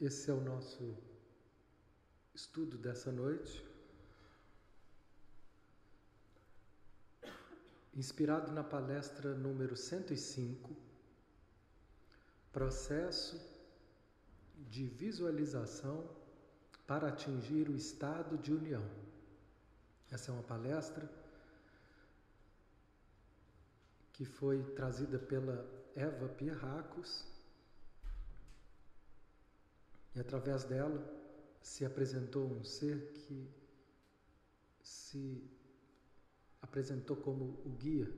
[0.00, 0.96] Esse é o nosso
[2.32, 3.66] estudo dessa noite.
[7.92, 10.76] Inspirado na palestra número 105,
[12.52, 13.44] Processo
[14.70, 16.08] de Visualização
[16.86, 18.88] para atingir o estado de união.
[20.12, 21.10] Essa é uma palestra
[24.12, 27.37] que foi trazida pela Eva Pierracos
[30.14, 31.00] e através dela
[31.60, 33.48] se apresentou um ser que
[34.82, 35.42] se
[36.62, 38.10] apresentou como o guia.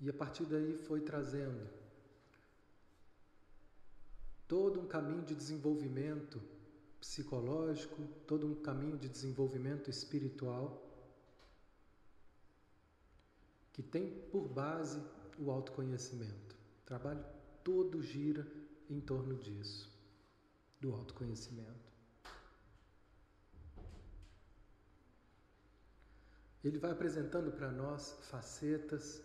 [0.00, 1.68] E a partir daí foi trazendo
[4.46, 6.40] todo um caminho de desenvolvimento
[7.00, 10.84] psicológico, todo um caminho de desenvolvimento espiritual
[13.72, 15.00] que tem por base
[15.38, 16.56] o autoconhecimento.
[16.82, 17.24] O trabalho
[17.62, 18.44] todo gira
[18.88, 19.90] em torno disso,
[20.80, 21.88] do autoconhecimento.
[26.64, 29.22] Ele vai apresentando para nós facetas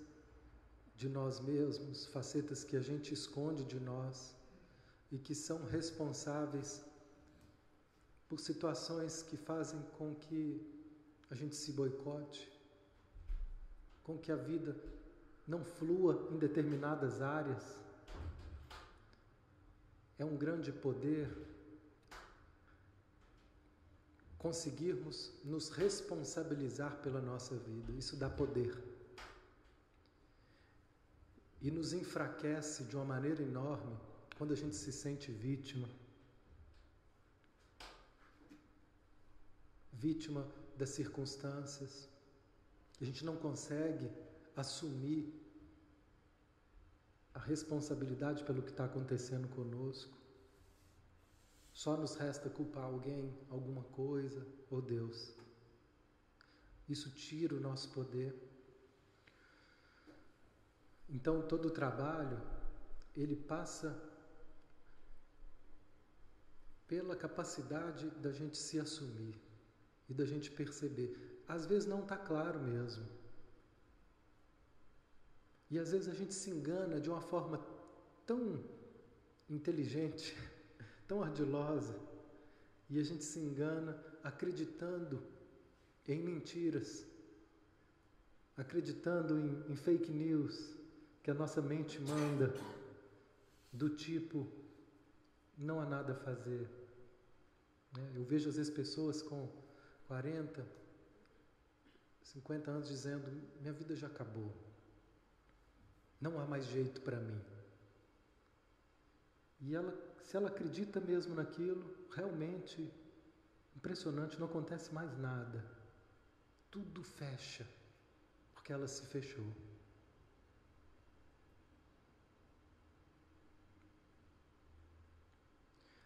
[0.96, 4.36] de nós mesmos, facetas que a gente esconde de nós
[5.12, 6.86] e que são responsáveis
[8.30, 10.46] por situações que fazem com que
[11.30, 12.52] a gente se boicote,
[14.04, 14.76] com que a vida
[15.48, 17.83] não flua em determinadas áreas
[20.18, 21.30] é um grande poder
[24.38, 27.94] conseguirmos nos responsabilizar pela nossa vida.
[27.94, 28.78] Isso dá poder.
[31.62, 33.98] E nos enfraquece de uma maneira enorme
[34.38, 35.88] quando a gente se sente vítima.
[39.94, 42.10] Vítima das circunstâncias.
[43.00, 44.12] A gente não consegue
[44.58, 45.43] assumir
[47.34, 50.18] a responsabilidade pelo que está acontecendo conosco.
[51.74, 55.34] Só nos resta culpar alguém, alguma coisa ou Deus.
[56.88, 58.36] Isso tira o nosso poder.
[61.10, 62.40] Então todo o trabalho
[63.16, 64.00] ele passa
[66.88, 69.40] pela capacidade da gente se assumir
[70.08, 71.44] e da gente perceber.
[71.48, 73.23] Às vezes não está claro mesmo.
[75.74, 77.60] E às vezes a gente se engana de uma forma
[78.28, 78.64] tão
[79.50, 80.38] inteligente,
[81.08, 81.96] tão ardilosa,
[82.88, 83.92] e a gente se engana
[84.22, 85.20] acreditando
[86.08, 87.04] em mentiras,
[88.56, 90.76] acreditando em, em fake news
[91.24, 92.54] que a nossa mente manda,
[93.72, 94.48] do tipo:
[95.58, 96.70] não há nada a fazer.
[97.98, 98.12] Né?
[98.14, 99.50] Eu vejo às vezes pessoas com
[100.06, 100.64] 40,
[102.22, 103.28] 50 anos dizendo:
[103.60, 104.54] minha vida já acabou.
[106.24, 107.42] Não há mais jeito para mim.
[109.60, 111.84] E ela, se ela acredita mesmo naquilo,
[112.16, 112.90] realmente
[113.76, 115.62] impressionante, não acontece mais nada.
[116.72, 117.68] Tudo fecha,
[118.54, 119.54] porque ela se fechou.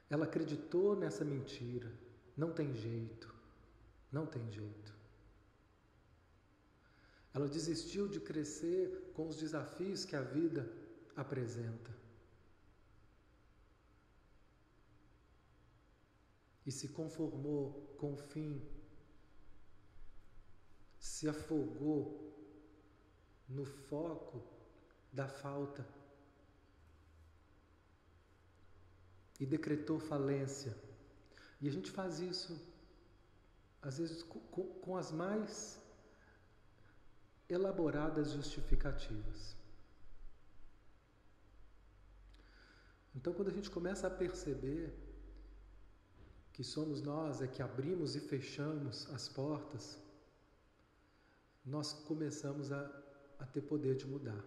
[0.10, 1.94] Ela acreditou nessa mentira.
[2.36, 3.32] Não tem jeito.
[4.12, 4.97] Não tem jeito.
[7.38, 10.68] Ela desistiu de crescer com os desafios que a vida
[11.16, 11.92] apresenta.
[16.66, 18.60] E se conformou com o fim,
[20.98, 22.02] se afogou
[23.48, 24.44] no foco
[25.14, 25.88] da falta
[29.40, 30.76] e decretou falência.
[31.62, 32.60] E a gente faz isso,
[33.80, 34.40] às vezes, com,
[34.86, 35.86] com as mais
[37.50, 39.56] elaboradas justificativas.
[43.16, 44.94] Então, quando a gente começa a perceber
[46.54, 49.98] que somos nós é que abrimos e fechamos as portas,
[51.66, 52.82] nós começamos a,
[53.40, 54.44] a ter poder de mudar.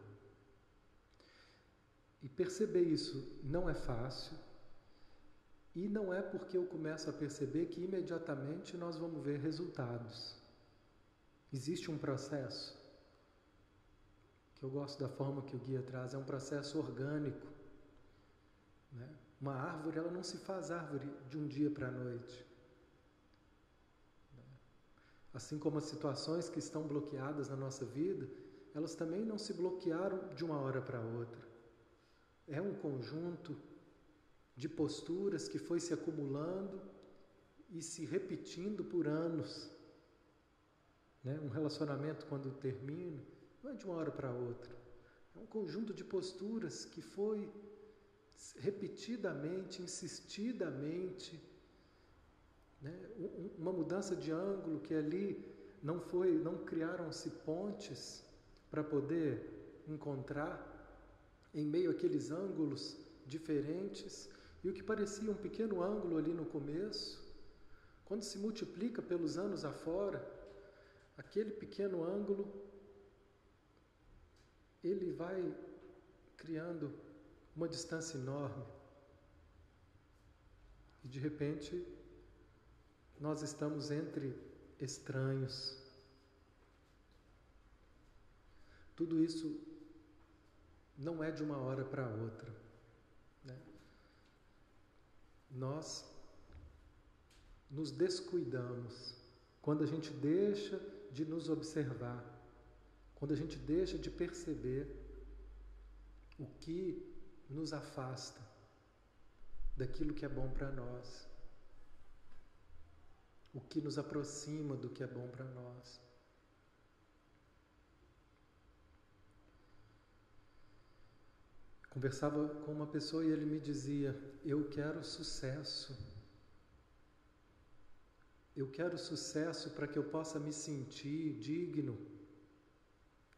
[2.23, 4.37] E perceber isso não é fácil,
[5.75, 10.37] e não é porque eu começo a perceber que imediatamente nós vamos ver resultados.
[11.53, 12.80] Existe um processo
[14.61, 17.47] que eu gosto da forma que o guia traz, é um processo orgânico.
[18.93, 19.09] Né?
[19.41, 22.47] Uma árvore, ela não se faz árvore de um dia para a noite.
[24.37, 24.43] Né?
[25.33, 28.29] Assim como as situações que estão bloqueadas na nossa vida,
[28.75, 31.41] elas também não se bloquearam de uma hora para outra.
[32.47, 33.57] É um conjunto
[34.55, 36.83] de posturas que foi se acumulando
[37.71, 39.71] e se repetindo por anos.
[41.25, 41.41] Né?
[41.41, 43.23] Um relacionamento, quando termina,
[43.63, 44.75] não é de uma hora para outra.
[45.37, 47.49] É um conjunto de posturas que foi
[48.57, 51.41] repetidamente, insistidamente,
[52.81, 52.93] né?
[53.59, 55.45] uma mudança de ângulo que ali
[55.83, 58.25] não foi, não criaram-se pontes
[58.71, 60.67] para poder encontrar
[61.53, 62.97] em meio àqueles ângulos
[63.27, 64.29] diferentes
[64.63, 67.19] e o que parecia um pequeno ângulo ali no começo,
[68.05, 70.25] quando se multiplica pelos anos afora,
[71.17, 72.70] aquele pequeno ângulo
[74.83, 75.55] ele vai
[76.37, 76.93] criando
[77.55, 78.65] uma distância enorme.
[81.05, 81.87] E de repente,
[83.19, 84.35] nós estamos entre
[84.79, 85.77] estranhos.
[88.97, 89.61] Tudo isso
[90.97, 92.51] não é de uma hora para outra.
[93.45, 93.59] Né?
[95.51, 96.05] Nós
[97.71, 99.15] nos descuidamos
[99.63, 100.79] quando a gente deixa
[101.13, 102.25] de nos observar,
[103.21, 104.85] quando a gente deixa de perceber
[106.39, 106.81] o que
[107.51, 108.41] nos afasta
[109.77, 111.29] daquilo que é bom para nós,
[113.53, 116.01] o que nos aproxima do que é bom para nós.
[121.91, 125.95] Conversava com uma pessoa e ele me dizia: Eu quero sucesso.
[128.57, 131.99] Eu quero sucesso para que eu possa me sentir digno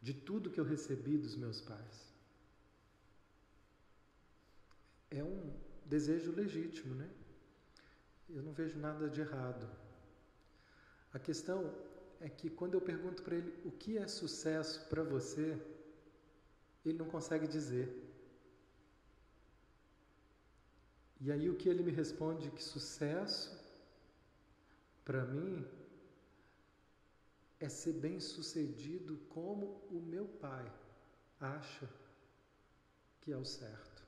[0.07, 1.97] de tudo que eu recebi dos meus pais.
[5.09, 5.53] É um
[5.85, 7.09] desejo legítimo, né?
[8.29, 9.65] Eu não vejo nada de errado.
[11.13, 11.73] A questão
[12.19, 15.47] é que quando eu pergunto para ele o que é sucesso para você,
[16.85, 17.87] ele não consegue dizer.
[21.21, 23.57] E aí o que ele me responde que sucesso
[25.05, 25.65] para mim
[27.63, 30.69] é ser bem-sucedido como o meu pai
[31.39, 31.89] acha
[33.21, 34.03] que é o certo.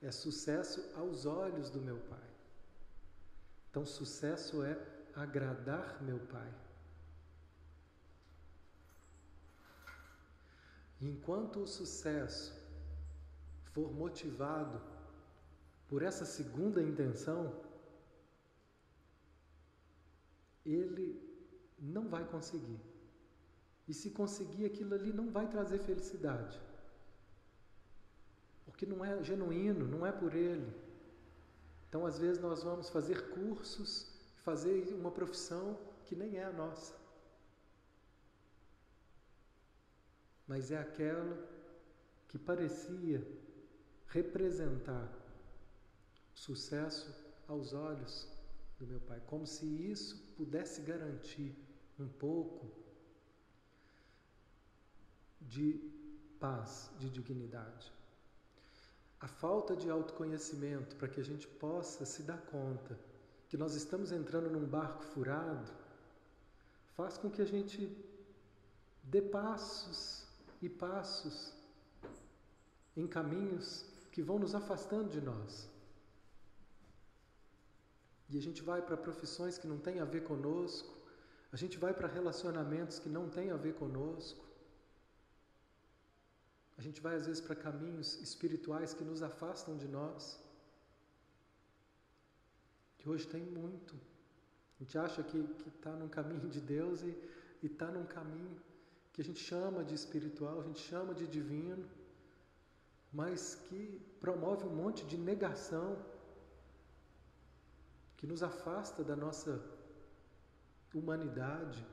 [0.00, 2.30] É sucesso aos olhos do meu pai.
[3.68, 4.78] Então, sucesso é
[5.14, 6.54] agradar meu pai.
[11.02, 12.54] Enquanto o sucesso
[13.74, 14.80] for motivado
[15.86, 17.62] por essa segunda intenção,
[20.64, 21.33] ele
[21.78, 22.80] não vai conseguir.
[23.86, 26.60] E se conseguir aquilo ali, não vai trazer felicidade.
[28.64, 30.72] Porque não é genuíno, não é por ele.
[31.88, 34.10] Então, às vezes, nós vamos fazer cursos,
[34.42, 36.94] fazer uma profissão que nem é a nossa.
[40.46, 41.38] Mas é aquela
[42.28, 43.26] que parecia
[44.08, 45.10] representar
[46.34, 47.14] sucesso
[47.46, 48.28] aos olhos
[48.78, 51.54] do meu Pai, como se isso pudesse garantir
[51.98, 52.70] um pouco
[55.40, 55.80] de
[56.40, 57.92] paz, de dignidade.
[59.20, 62.98] A falta de autoconhecimento para que a gente possa se dar conta
[63.48, 65.72] que nós estamos entrando num barco furado
[66.96, 67.80] faz com que a gente
[69.02, 70.26] dê passos
[70.60, 71.52] e passos
[72.96, 75.68] em caminhos que vão nos afastando de nós.
[78.30, 80.93] E a gente vai para profissões que não têm a ver conosco,
[81.54, 84.44] a gente vai para relacionamentos que não têm a ver conosco.
[86.76, 90.24] A gente vai às vezes para caminhos espirituais que nos afastam de nós.
[92.98, 93.94] Que hoje tem muito.
[94.74, 97.12] A gente acha que está num caminho de Deus e
[97.62, 98.56] está num caminho
[99.12, 101.88] que a gente chama de espiritual, a gente chama de divino,
[103.12, 103.80] mas que
[104.24, 106.04] promove um monte de negação
[108.16, 109.52] que nos afasta da nossa
[110.94, 111.84] humanidade,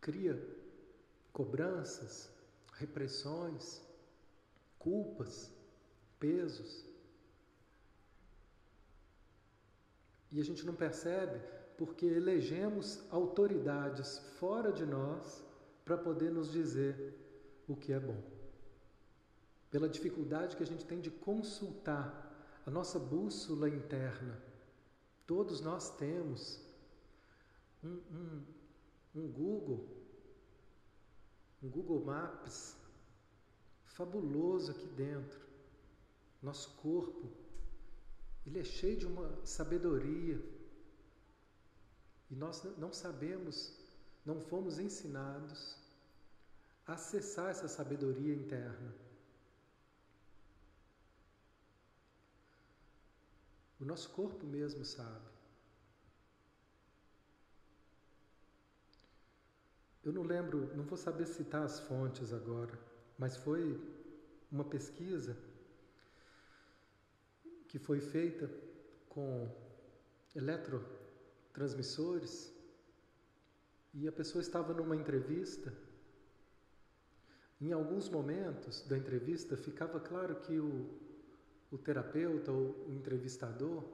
[0.00, 0.36] cria
[1.32, 2.30] cobranças,
[2.74, 3.80] repressões,
[4.78, 5.50] culpas,
[6.18, 6.84] pesos.
[10.30, 11.40] E a gente não percebe
[11.76, 15.44] porque elegemos autoridades fora de nós
[15.84, 17.14] para poder nos dizer
[17.68, 18.20] o que é bom.
[19.70, 22.30] Pela dificuldade que a gente tem de consultar
[22.66, 24.40] a nossa bússola interna.
[25.26, 26.61] Todos nós temos
[27.82, 28.46] um, um,
[29.14, 29.88] um Google,
[31.62, 32.76] um Google Maps
[33.84, 35.40] fabuloso aqui dentro.
[36.42, 37.30] Nosso corpo,
[38.46, 40.42] ele é cheio de uma sabedoria.
[42.30, 43.78] E nós não sabemos,
[44.24, 45.76] não fomos ensinados
[46.86, 48.94] a acessar essa sabedoria interna.
[53.78, 55.31] O nosso corpo mesmo sabe.
[60.04, 62.78] Eu não lembro, não vou saber citar as fontes agora,
[63.16, 63.80] mas foi
[64.50, 65.36] uma pesquisa
[67.68, 68.50] que foi feita
[69.08, 69.48] com
[70.34, 72.52] eletrotransmissores
[73.94, 75.72] e a pessoa estava numa entrevista.
[77.60, 80.98] Em alguns momentos da entrevista ficava claro que o,
[81.70, 83.84] o terapeuta ou o entrevistador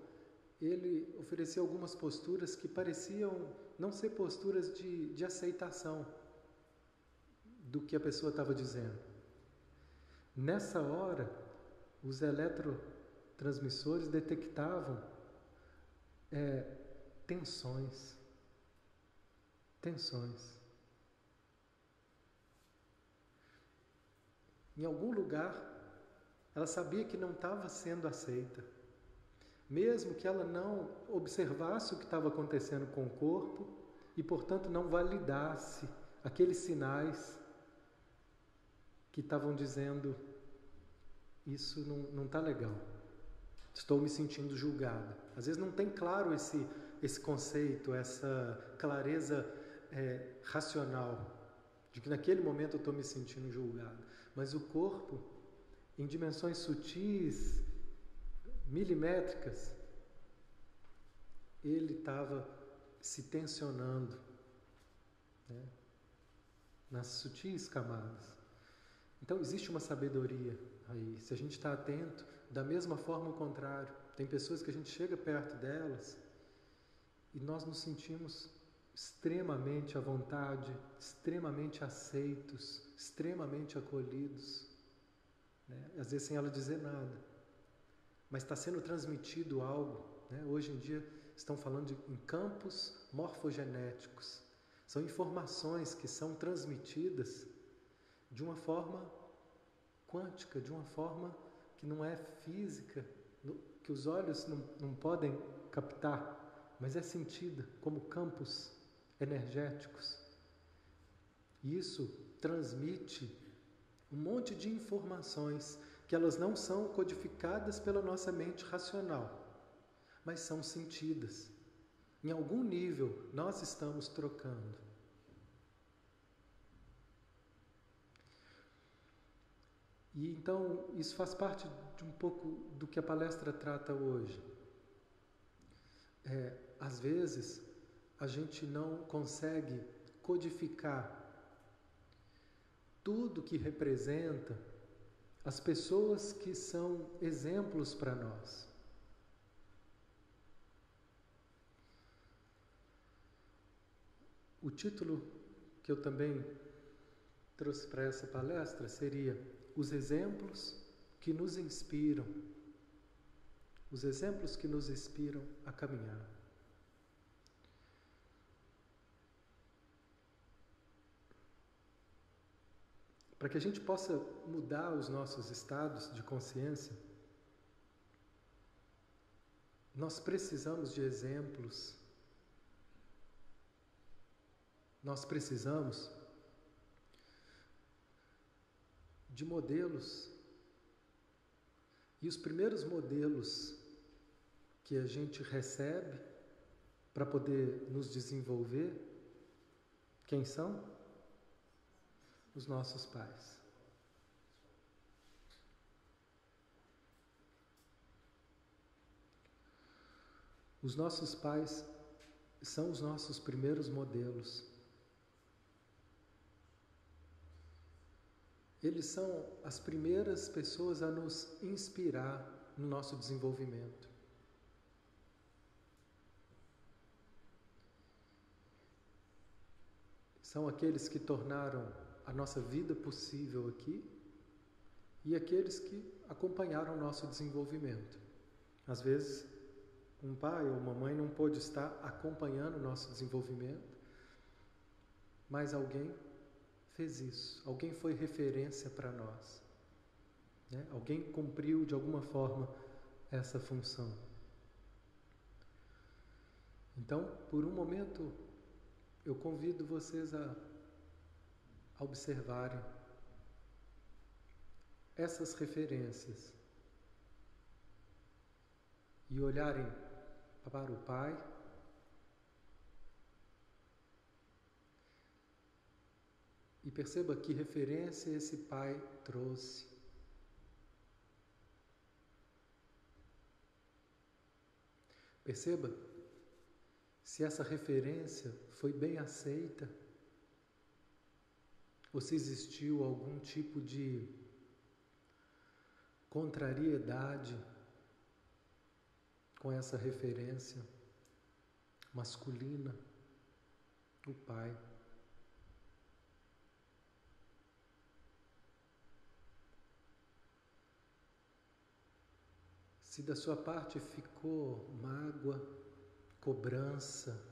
[0.60, 6.04] ele oferecia algumas posturas que pareciam não ser posturas de, de aceitação
[7.44, 8.98] do que a pessoa estava dizendo.
[10.34, 11.30] Nessa hora,
[12.02, 15.02] os eletrotransmissores detectavam
[16.32, 16.76] é,
[17.26, 18.16] tensões.
[19.80, 20.58] Tensões.
[24.76, 25.52] Em algum lugar,
[26.54, 28.64] ela sabia que não estava sendo aceita.
[29.68, 33.66] Mesmo que ela não observasse o que estava acontecendo com o corpo
[34.16, 35.86] e, portanto, não validasse
[36.24, 37.38] aqueles sinais
[39.12, 40.16] que estavam dizendo:
[41.46, 41.80] Isso
[42.14, 42.74] não está legal,
[43.74, 45.16] estou me sentindo julgada.
[45.36, 46.66] Às vezes não tem claro esse,
[47.02, 49.46] esse conceito, essa clareza
[49.92, 51.36] é, racional
[51.92, 53.98] de que naquele momento eu estou me sentindo julgado,
[54.34, 55.18] mas o corpo,
[55.98, 57.60] em dimensões sutis,
[58.68, 59.74] milimétricas,
[61.64, 62.48] ele estava
[63.00, 64.18] se tensionando
[65.48, 65.68] né?
[66.90, 68.38] nas sutis camadas.
[69.22, 70.58] Então existe uma sabedoria
[70.88, 71.18] aí.
[71.20, 73.92] Se a gente está atento, da mesma forma o contrário.
[74.16, 76.16] Tem pessoas que a gente chega perto delas
[77.34, 78.50] e nós nos sentimos
[78.94, 84.66] extremamente à vontade, extremamente aceitos, extremamente acolhidos,
[85.68, 85.90] né?
[85.98, 87.27] às vezes sem ela dizer nada
[88.30, 90.04] mas está sendo transmitido algo.
[90.30, 90.44] Né?
[90.44, 94.42] Hoje em dia estão falando de, em campos morfogenéticos.
[94.86, 97.46] São informações que são transmitidas
[98.30, 99.10] de uma forma
[100.06, 101.36] quântica, de uma forma
[101.76, 103.04] que não é física,
[103.82, 105.38] que os olhos não, não podem
[105.70, 108.72] captar, mas é sentida como campos
[109.20, 110.18] energéticos.
[111.62, 112.06] E isso
[112.40, 113.34] transmite
[114.12, 119.46] um monte de informações que elas não são codificadas pela nossa mente racional,
[120.24, 121.50] mas são sentidas.
[122.24, 124.78] Em algum nível, nós estamos trocando.
[130.14, 132.48] E então, isso faz parte de um pouco
[132.78, 134.42] do que a palestra trata hoje.
[136.24, 137.60] É, às vezes,
[138.18, 139.80] a gente não consegue
[140.22, 141.14] codificar
[143.04, 144.67] tudo que representa
[145.44, 148.68] as pessoas que são exemplos para nós.
[154.62, 155.26] O título
[155.82, 156.44] que eu também
[157.56, 159.40] trouxe para essa palestra seria
[159.74, 160.76] Os exemplos
[161.20, 162.26] que nos inspiram.
[163.90, 166.37] Os exemplos que nos inspiram a caminhar.
[173.38, 174.16] Para que a gente possa
[174.46, 176.96] mudar os nossos estados de consciência,
[179.94, 181.96] nós precisamos de exemplos.
[185.02, 186.10] Nós precisamos
[189.30, 190.30] de modelos.
[192.20, 193.78] E os primeiros modelos
[194.82, 196.18] que a gente recebe
[197.14, 198.90] para poder nos desenvolver,
[200.26, 200.97] quem são?
[202.58, 203.44] Os nossos pais.
[210.82, 211.84] Os nossos pais
[212.60, 214.64] são os nossos primeiros modelos.
[218.82, 219.28] Eles são
[219.64, 222.36] as primeiras pessoas a nos inspirar
[222.76, 224.08] no nosso desenvolvimento.
[230.42, 234.04] São aqueles que tornaram a nossa vida possível aqui
[235.24, 238.18] e aqueles que acompanharam o nosso desenvolvimento.
[238.86, 239.46] Às vezes,
[240.22, 243.96] um pai ou uma mãe não pôde estar acompanhando o nosso desenvolvimento,
[245.48, 246.14] mas alguém
[246.90, 249.62] fez isso, alguém foi referência para nós,
[250.70, 250.86] né?
[250.90, 252.68] alguém cumpriu de alguma forma
[253.30, 254.12] essa função.
[256.98, 258.30] Então, por um momento,
[259.24, 260.54] eu convido vocês a
[261.98, 262.80] a observarem
[265.16, 266.54] essas referências
[269.30, 269.86] e olharem
[270.70, 271.36] para o Pai
[276.88, 279.86] E perceba que referência esse pai trouxe.
[285.44, 285.94] Perceba
[287.22, 289.86] se essa referência foi bem aceita
[292.12, 294.28] ou se existiu algum tipo de
[296.28, 297.56] contrariedade
[299.60, 300.86] com essa referência
[302.12, 302.94] masculina,
[304.26, 304.76] o pai.
[313.02, 315.60] Se da sua parte ficou mágoa,
[316.40, 317.42] cobrança,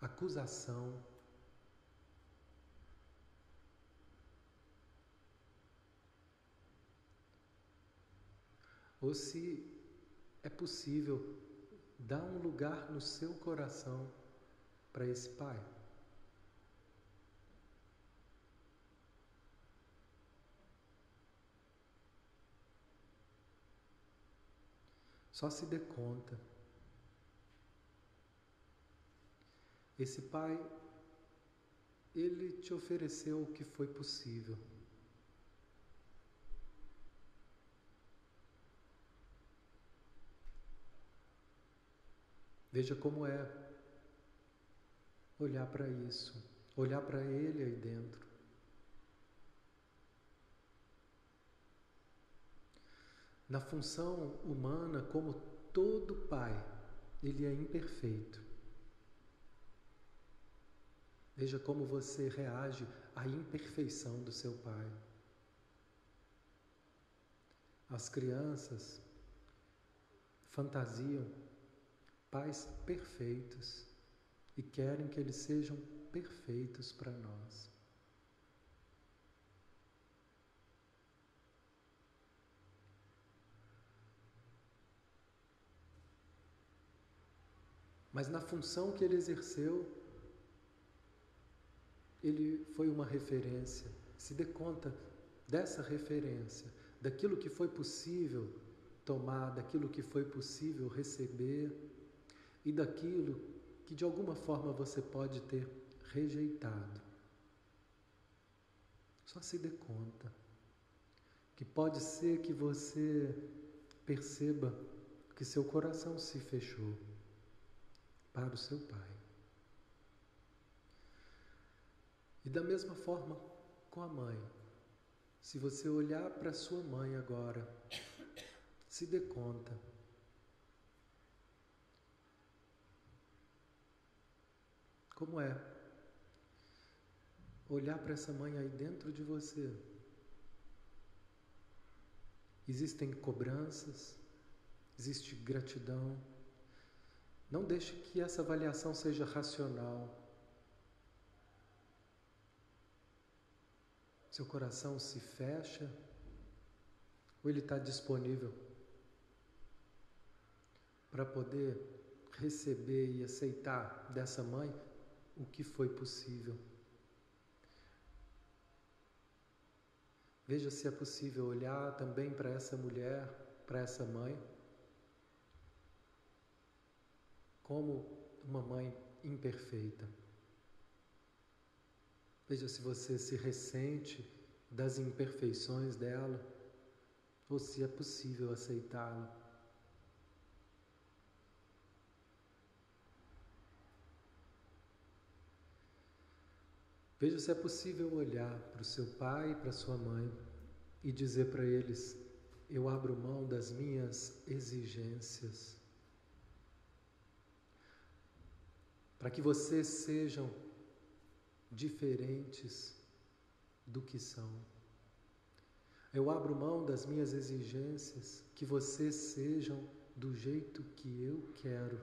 [0.00, 1.04] acusação,
[9.04, 9.44] ou se
[10.42, 11.18] é possível
[11.98, 14.10] dar um lugar no seu coração
[14.92, 15.58] para esse Pai.
[25.30, 26.40] Só se dê conta.
[29.98, 30.54] Esse Pai,
[32.14, 34.56] ele te ofereceu o que foi possível.
[42.74, 43.48] Veja como é
[45.38, 46.34] olhar para isso,
[46.76, 48.26] olhar para Ele aí dentro.
[53.48, 55.34] Na função humana, como
[55.72, 56.52] todo pai,
[57.22, 58.42] ele é imperfeito.
[61.36, 64.90] Veja como você reage à imperfeição do seu pai.
[67.88, 69.00] As crianças
[70.50, 71.43] fantasiam
[72.34, 73.86] pais perfeitos
[74.56, 75.76] e querem que eles sejam
[76.10, 77.70] perfeitos para nós.
[88.12, 89.74] Mas na função que ele exerceu,
[92.20, 93.88] ele foi uma referência.
[94.18, 94.92] Se dê conta
[95.46, 96.68] dessa referência,
[97.00, 98.52] daquilo que foi possível
[99.04, 101.83] tomar, daquilo que foi possível receber
[102.64, 103.40] e daquilo
[103.84, 105.68] que de alguma forma você pode ter
[106.12, 107.00] rejeitado.
[109.24, 110.32] Só se dê conta
[111.56, 113.34] que pode ser que você
[114.06, 114.74] perceba
[115.36, 116.96] que seu coração se fechou
[118.32, 119.10] para o seu pai.
[122.44, 123.36] E da mesma forma
[123.90, 124.38] com a mãe.
[125.40, 127.68] Se você olhar para sua mãe agora,
[128.88, 129.72] se dê conta
[135.24, 135.58] Como é
[137.70, 139.74] olhar para essa mãe aí dentro de você?
[142.68, 144.18] Existem cobranças,
[144.98, 146.22] existe gratidão.
[147.50, 149.98] Não deixe que essa avaliação seja racional.
[154.30, 155.90] Seu coração se fecha
[157.42, 158.52] ou ele está disponível
[161.10, 161.80] para poder
[162.32, 164.70] receber e aceitar dessa mãe
[165.36, 166.56] o que foi possível.
[170.46, 173.26] Veja se é possível olhar também para essa mulher,
[173.66, 174.38] para essa mãe,
[177.62, 178.06] como
[178.44, 180.06] uma mãe imperfeita.
[182.46, 184.30] Veja se você se ressente
[184.70, 186.38] das imperfeições dela
[187.48, 189.43] ou se é possível aceitá-la.
[197.18, 200.30] Veja se é possível olhar para o seu pai e para sua mãe
[201.02, 202.16] e dizer para eles:
[202.68, 205.76] Eu abro mão das minhas exigências,
[209.18, 210.50] para que vocês sejam
[211.70, 212.94] diferentes
[213.86, 214.50] do que são.
[216.12, 219.78] Eu abro mão das minhas exigências, que vocês sejam
[220.14, 222.00] do jeito que eu quero.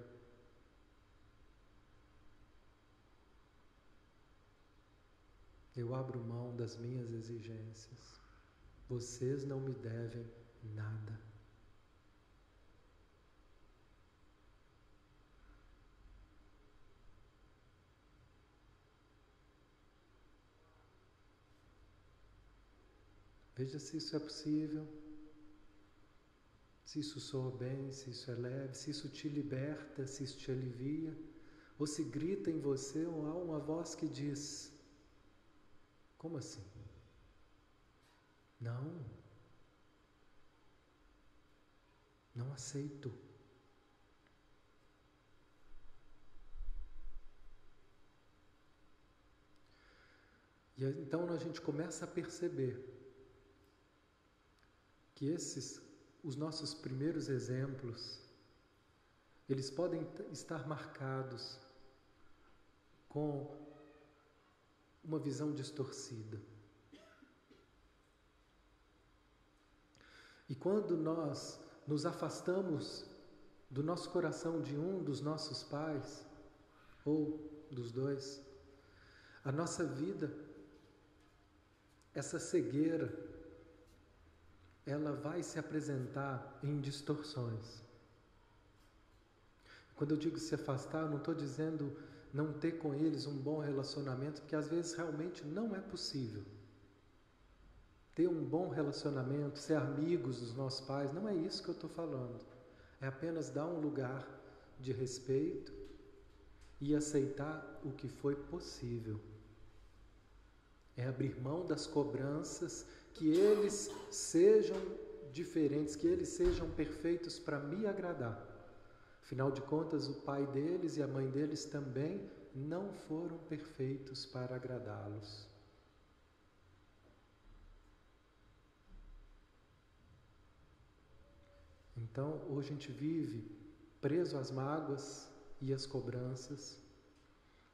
[5.76, 8.20] Eu abro mão das minhas exigências.
[8.90, 10.30] Vocês não me devem
[10.76, 11.20] nada.
[23.56, 24.88] Veja se isso é possível,
[26.84, 30.52] se isso soa bem, se isso é leve, se isso te liberta, se isso te
[30.52, 31.16] alivia,
[31.78, 34.74] ou se grita em você ou há uma voz que diz:
[36.22, 36.64] como assim?
[38.60, 39.04] Não.
[42.36, 43.12] Não aceito.
[50.78, 52.78] E então a gente começa a perceber
[55.16, 55.82] que esses,
[56.24, 58.22] os nossos primeiros exemplos,
[59.50, 61.58] eles podem estar marcados
[63.10, 63.71] com
[65.04, 66.42] uma visão distorcida.
[70.48, 73.06] E quando nós nos afastamos
[73.70, 76.26] do nosso coração de um dos nossos pais,
[77.06, 78.42] ou dos dois,
[79.44, 80.32] a nossa vida,
[82.14, 83.12] essa cegueira,
[84.86, 87.82] ela vai se apresentar em distorções.
[90.02, 91.96] Quando eu digo se afastar, não estou dizendo
[92.34, 96.42] não ter com eles um bom relacionamento, porque às vezes realmente não é possível.
[98.16, 101.88] Ter um bom relacionamento, ser amigos dos nossos pais, não é isso que eu estou
[101.88, 102.40] falando.
[103.00, 104.28] É apenas dar um lugar
[104.80, 105.72] de respeito
[106.80, 109.20] e aceitar o que foi possível.
[110.98, 114.82] É abrir mão das cobranças, que eles sejam
[115.32, 118.51] diferentes, que eles sejam perfeitos para me agradar.
[119.22, 124.56] Afinal de contas, o pai deles e a mãe deles também não foram perfeitos para
[124.56, 125.48] agradá-los.
[131.96, 133.58] Então, hoje a gente vive
[134.02, 135.30] preso às mágoas
[135.62, 136.78] e às cobranças,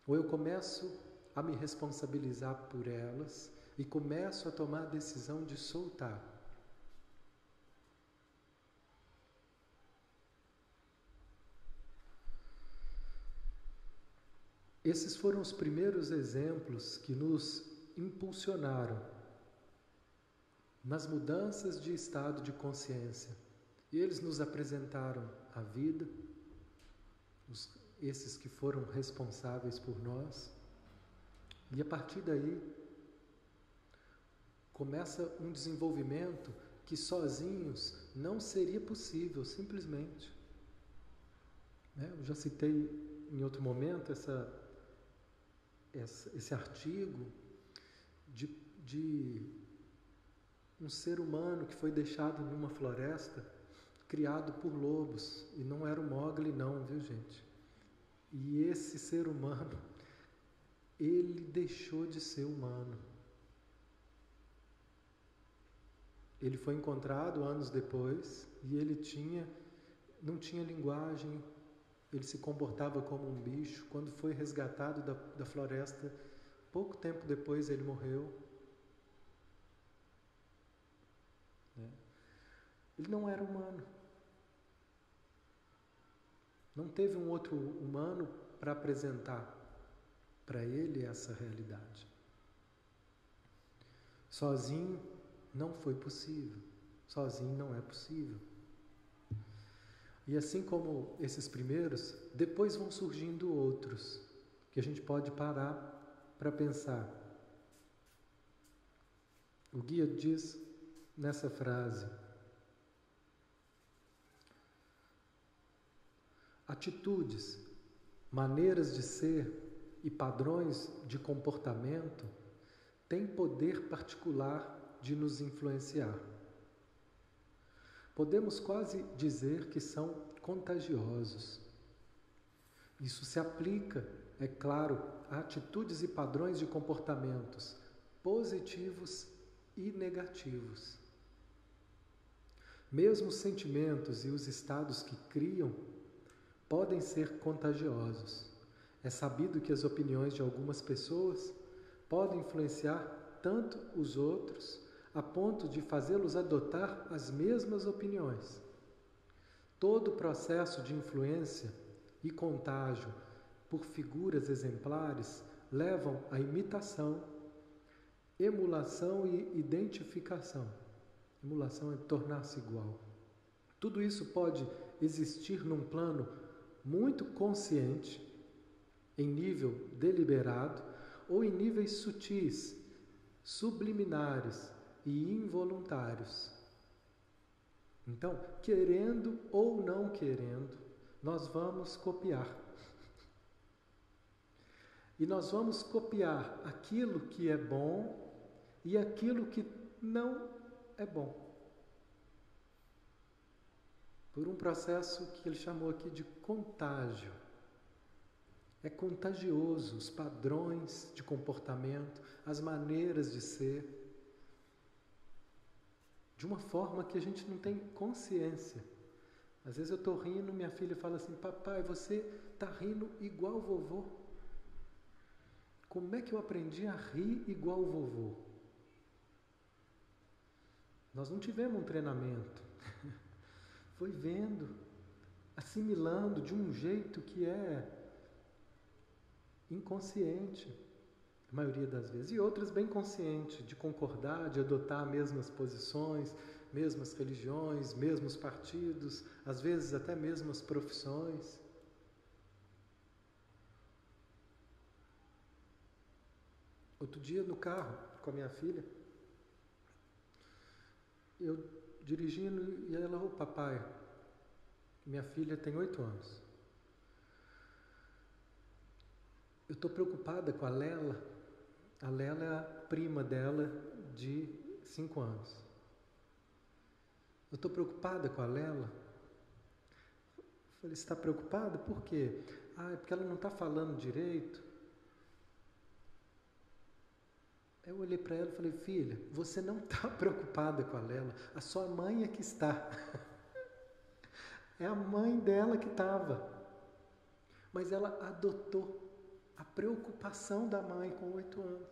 [0.06, 1.02] ou eu começo
[1.36, 6.37] a me responsabilizar por elas e começo a tomar a decisão de soltar.
[14.90, 17.62] Esses foram os primeiros exemplos que nos
[17.98, 18.98] impulsionaram
[20.82, 23.36] nas mudanças de estado de consciência.
[23.92, 26.08] E eles nos apresentaram a vida,
[27.50, 27.70] os,
[28.02, 30.50] esses que foram responsáveis por nós,
[31.76, 32.58] e a partir daí
[34.72, 36.54] começa um desenvolvimento
[36.86, 40.34] que sozinhos não seria possível, simplesmente.
[41.94, 42.10] Né?
[42.18, 44.66] Eu já citei em outro momento essa
[46.00, 47.32] esse artigo
[48.28, 48.48] de,
[48.86, 49.50] de
[50.80, 53.44] um ser humano que foi deixado numa floresta,
[54.08, 57.44] criado por lobos, e não era o Mogli não, viu gente?
[58.32, 59.78] E esse ser humano,
[61.00, 62.98] ele deixou de ser humano.
[66.42, 69.48] Ele foi encontrado anos depois e ele tinha
[70.22, 71.44] não tinha linguagem,
[72.12, 73.86] ele se comportava como um bicho.
[73.90, 76.12] Quando foi resgatado da, da floresta,
[76.72, 78.34] pouco tempo depois ele morreu.
[81.76, 81.90] Né?
[82.98, 83.84] Ele não era humano.
[86.76, 88.28] Não teve um outro humano
[88.60, 89.56] para apresentar
[90.46, 92.08] para ele essa realidade.
[94.30, 95.02] Sozinho
[95.54, 96.62] não foi possível.
[97.08, 98.40] Sozinho não é possível.
[100.28, 104.22] E assim como esses primeiros, depois vão surgindo outros,
[104.72, 107.10] que a gente pode parar para pensar.
[109.72, 110.60] O guia diz
[111.18, 112.06] nessa frase:
[116.68, 117.58] atitudes,
[118.30, 122.26] maneiras de ser e padrões de comportamento
[123.08, 126.14] têm poder particular de nos influenciar
[128.18, 131.62] podemos quase dizer que são contagiosos.
[133.00, 135.00] Isso se aplica, é claro,
[135.30, 137.76] a atitudes e padrões de comportamentos
[138.24, 139.28] positivos
[139.78, 140.98] e negativos.
[142.92, 145.72] Mesmo os sentimentos e os estados que criam
[146.68, 148.50] podem ser contagiosos.
[149.04, 151.54] É sabido que as opiniões de algumas pessoas
[152.10, 153.00] podem influenciar
[153.44, 154.87] tanto os outros
[155.18, 158.62] a ponto de fazê-los adotar as mesmas opiniões.
[159.80, 161.74] Todo o processo de influência
[162.24, 163.12] e contágio
[163.68, 167.20] por figuras exemplares levam à imitação,
[168.40, 170.68] emulação e identificação.
[171.44, 173.00] Emulação é tornar-se igual.
[173.80, 174.70] Tudo isso pode
[175.02, 176.30] existir num plano
[176.86, 178.24] muito consciente,
[179.18, 180.84] em nível deliberado,
[181.28, 182.78] ou em níveis sutis,
[183.44, 184.77] subliminares,
[185.08, 186.52] e involuntários.
[188.06, 190.78] Então, querendo ou não querendo,
[191.24, 192.48] nós vamos copiar.
[195.18, 198.30] E nós vamos copiar aquilo que é bom
[198.84, 199.66] e aquilo que
[200.02, 200.50] não
[200.98, 201.34] é bom.
[204.34, 207.32] Por um processo que ele chamou aqui de contágio.
[208.84, 213.97] É contagioso os padrões de comportamento, as maneiras de ser,
[216.38, 218.84] de uma forma que a gente não tem consciência.
[219.66, 222.18] Às vezes eu estou rindo, minha filha fala assim: Papai, você
[222.54, 224.06] está rindo igual vovô.
[225.90, 228.36] Como é que eu aprendi a rir igual vovô?
[231.14, 232.62] Nós não tivemos um treinamento.
[233.96, 234.76] Foi vendo,
[235.56, 237.92] assimilando de um jeito que é
[239.72, 240.74] inconsciente,
[241.52, 246.34] a maioria das vezes, e outras bem consciente, de concordar, de adotar mesmas posições,
[246.74, 251.60] mesmas religiões, mesmos partidos, às vezes até mesmas profissões.
[257.00, 258.84] Outro dia no carro com a minha filha,
[261.40, 261.64] eu
[262.04, 263.82] dirigindo e ela, ô papai,
[265.06, 266.42] minha filha tem oito anos.
[269.70, 271.37] Eu estou preocupada com a Lela.
[272.02, 273.72] A Lela é a prima dela
[274.16, 274.48] de
[274.86, 275.56] cinco anos.
[277.52, 278.92] Eu estou preocupada com a Lela.
[280.82, 281.78] Falei, está preocupada?
[281.78, 282.44] Por quê?
[282.76, 284.64] Ah, é porque ela não está falando direito.
[287.86, 291.62] Eu olhei para ela e falei, filha, você não está preocupada com a Lela, a
[291.62, 292.90] sua mãe é que está.
[294.78, 296.52] é a mãe dela que estava.
[297.72, 299.07] Mas ela adotou
[299.58, 301.88] a preocupação da mãe com oito anos.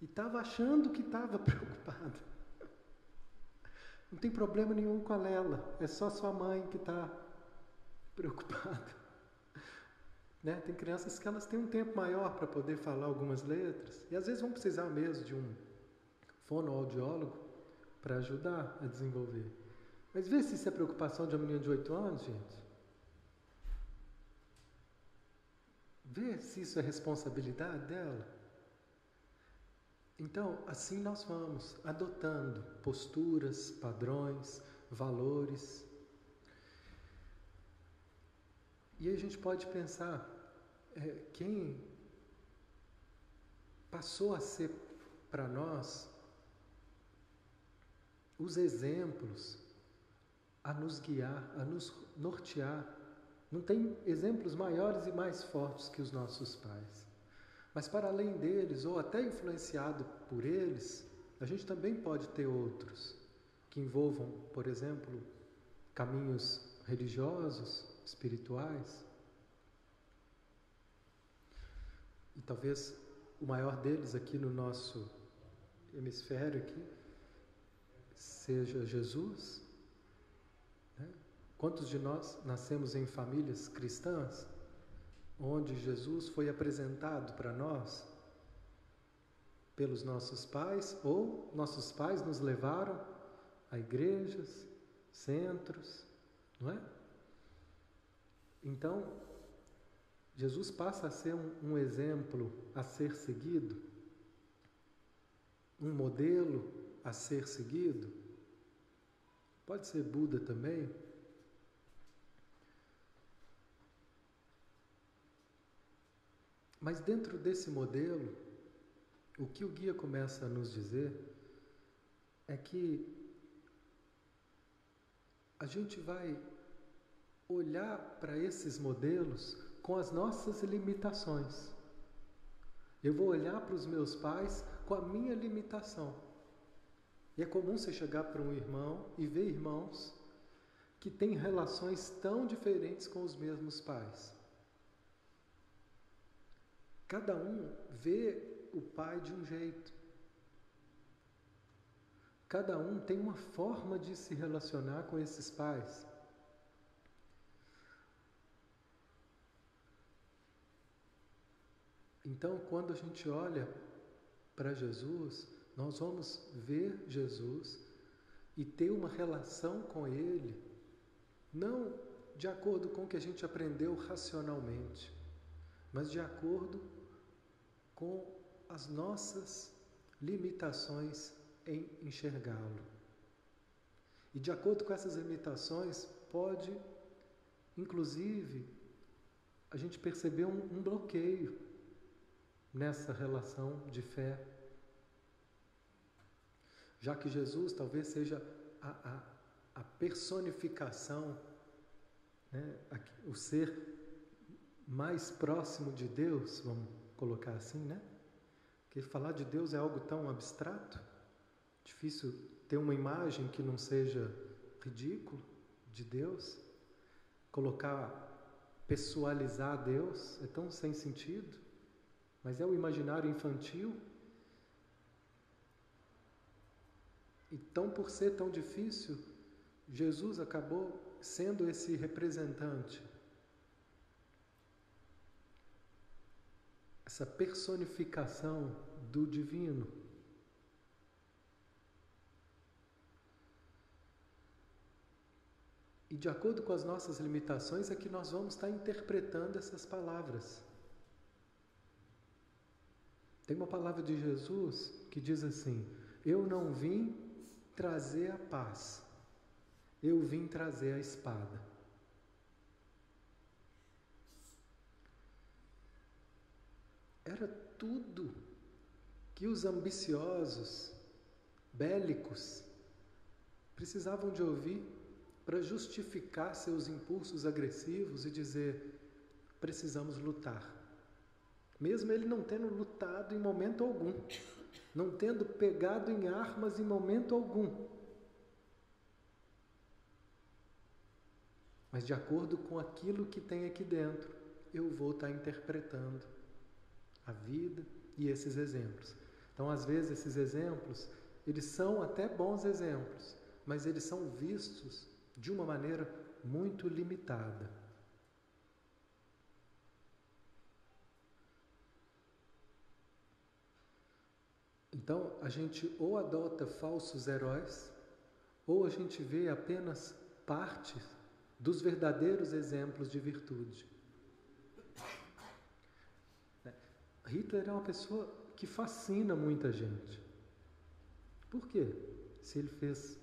[0.00, 2.20] E estava achando que estava preocupada.
[4.10, 7.08] Não tem problema nenhum com a Lela, é só sua mãe que está
[8.14, 9.02] preocupada.
[10.42, 10.60] Né?
[10.66, 14.26] Tem crianças que elas têm um tempo maior para poder falar algumas letras e às
[14.26, 15.54] vezes vão precisar mesmo de um
[16.46, 17.38] fonoaudiólogo
[18.02, 19.46] para ajudar a desenvolver.
[20.12, 22.61] Mas vê se isso é preocupação de uma menina de 8 anos, gente.
[26.16, 28.26] Vê se isso é responsabilidade dela.
[30.18, 35.84] Então, assim nós vamos adotando posturas, padrões, valores.
[39.00, 40.16] E a gente pode pensar,
[40.94, 41.82] é, quem
[43.90, 44.70] passou a ser
[45.30, 46.08] para nós
[48.38, 49.58] os exemplos
[50.62, 52.91] a nos guiar, a nos nortear.
[53.52, 57.06] Não tem exemplos maiores e mais fortes que os nossos pais.
[57.74, 61.06] Mas para além deles, ou até influenciado por eles,
[61.40, 63.14] a gente também pode ter outros
[63.70, 65.22] que envolvam, por exemplo,
[65.94, 69.04] caminhos religiosos, espirituais,
[72.36, 72.94] E talvez
[73.40, 75.10] o maior deles aqui no nosso
[75.92, 76.84] hemisfério aqui
[78.14, 79.62] seja Jesus.
[81.62, 84.44] Quantos de nós nascemos em famílias cristãs
[85.38, 88.04] onde Jesus foi apresentado para nós
[89.76, 93.00] pelos nossos pais ou nossos pais nos levaram
[93.70, 94.66] a igrejas,
[95.12, 96.04] centros,
[96.60, 96.82] não é?
[98.64, 99.06] Então,
[100.34, 103.80] Jesus passa a ser um, um exemplo a ser seguido,
[105.80, 106.72] um modelo
[107.04, 108.12] a ser seguido.
[109.64, 111.01] Pode ser Buda também.
[116.82, 118.36] Mas dentro desse modelo,
[119.38, 121.10] o que o guia começa a nos dizer
[122.48, 122.84] é que
[125.60, 126.36] a gente vai
[127.48, 131.70] olhar para esses modelos com as nossas limitações.
[133.00, 136.12] Eu vou olhar para os meus pais com a minha limitação.
[137.38, 140.12] E é comum você chegar para um irmão e ver irmãos
[140.98, 144.41] que têm relações tão diferentes com os mesmos pais.
[147.12, 149.92] Cada um vê o pai de um jeito.
[152.48, 156.06] Cada um tem uma forma de se relacionar com esses pais.
[162.24, 163.68] Então, quando a gente olha
[164.56, 165.46] para Jesus,
[165.76, 167.78] nós vamos ver Jesus
[168.56, 170.58] e ter uma relação com Ele,
[171.52, 171.92] não
[172.36, 175.12] de acordo com o que a gente aprendeu racionalmente,
[175.92, 177.01] mas de acordo
[177.94, 178.24] com
[178.68, 179.70] as nossas
[180.20, 181.32] limitações
[181.66, 182.80] em enxergá-lo.
[184.34, 186.74] E de acordo com essas limitações, pode,
[187.76, 188.66] inclusive,
[189.70, 191.58] a gente perceber um, um bloqueio
[192.72, 194.42] nessa relação de fé.
[197.00, 198.42] Já que Jesus talvez seja
[198.80, 201.38] a, a, a personificação,
[202.50, 202.78] né,
[203.26, 203.92] o ser
[204.86, 208.00] mais próximo de Deus, vamos colocar assim, né?
[208.84, 211.00] Porque falar de Deus é algo tão abstrato,
[211.84, 212.30] difícil
[212.68, 214.22] ter uma imagem que não seja
[214.84, 215.40] ridículo
[215.92, 216.58] de Deus,
[217.52, 218.04] colocar,
[218.88, 221.56] pessoalizar Deus é tão sem sentido,
[222.42, 223.94] mas é o imaginário infantil.
[227.52, 229.16] Então, por ser tão difícil,
[229.88, 230.84] Jesus acabou
[231.20, 233.11] sendo esse representante
[237.12, 238.74] essa personificação
[239.14, 239.86] do divino.
[246.08, 250.64] E de acordo com as nossas limitações é que nós vamos estar interpretando essas palavras.
[253.46, 254.74] Tem uma palavra de Jesus
[255.10, 255.86] que diz assim:
[256.24, 257.14] Eu não vim
[257.76, 259.02] trazer a paz,
[260.02, 261.71] eu vim trazer a espada.
[267.24, 267.46] Era
[267.78, 268.32] tudo
[269.34, 270.92] que os ambiciosos,
[271.72, 272.64] bélicos,
[273.76, 274.82] precisavam de ouvir
[275.44, 279.00] para justificar seus impulsos agressivos e dizer:
[279.60, 280.62] precisamos lutar.
[281.80, 284.12] Mesmo ele não tendo lutado em momento algum,
[284.94, 287.88] não tendo pegado em armas em momento algum.
[291.90, 294.30] Mas de acordo com aquilo que tem aqui dentro,
[294.72, 296.22] eu vou estar interpretando
[297.26, 299.14] a vida e esses exemplos.
[299.54, 301.08] Então, às vezes, esses exemplos,
[301.46, 306.08] eles são até bons exemplos, mas eles são vistos de uma maneira
[306.44, 307.70] muito limitada.
[314.92, 317.92] Então, a gente ou adota falsos heróis,
[318.66, 320.14] ou a gente vê apenas
[320.46, 321.18] partes
[321.58, 323.91] dos verdadeiros exemplos de virtude.
[327.32, 328.24] Hitler é uma pessoa
[328.56, 330.20] que fascina muita gente.
[331.50, 331.86] Por quê?
[332.42, 333.18] Se ele fez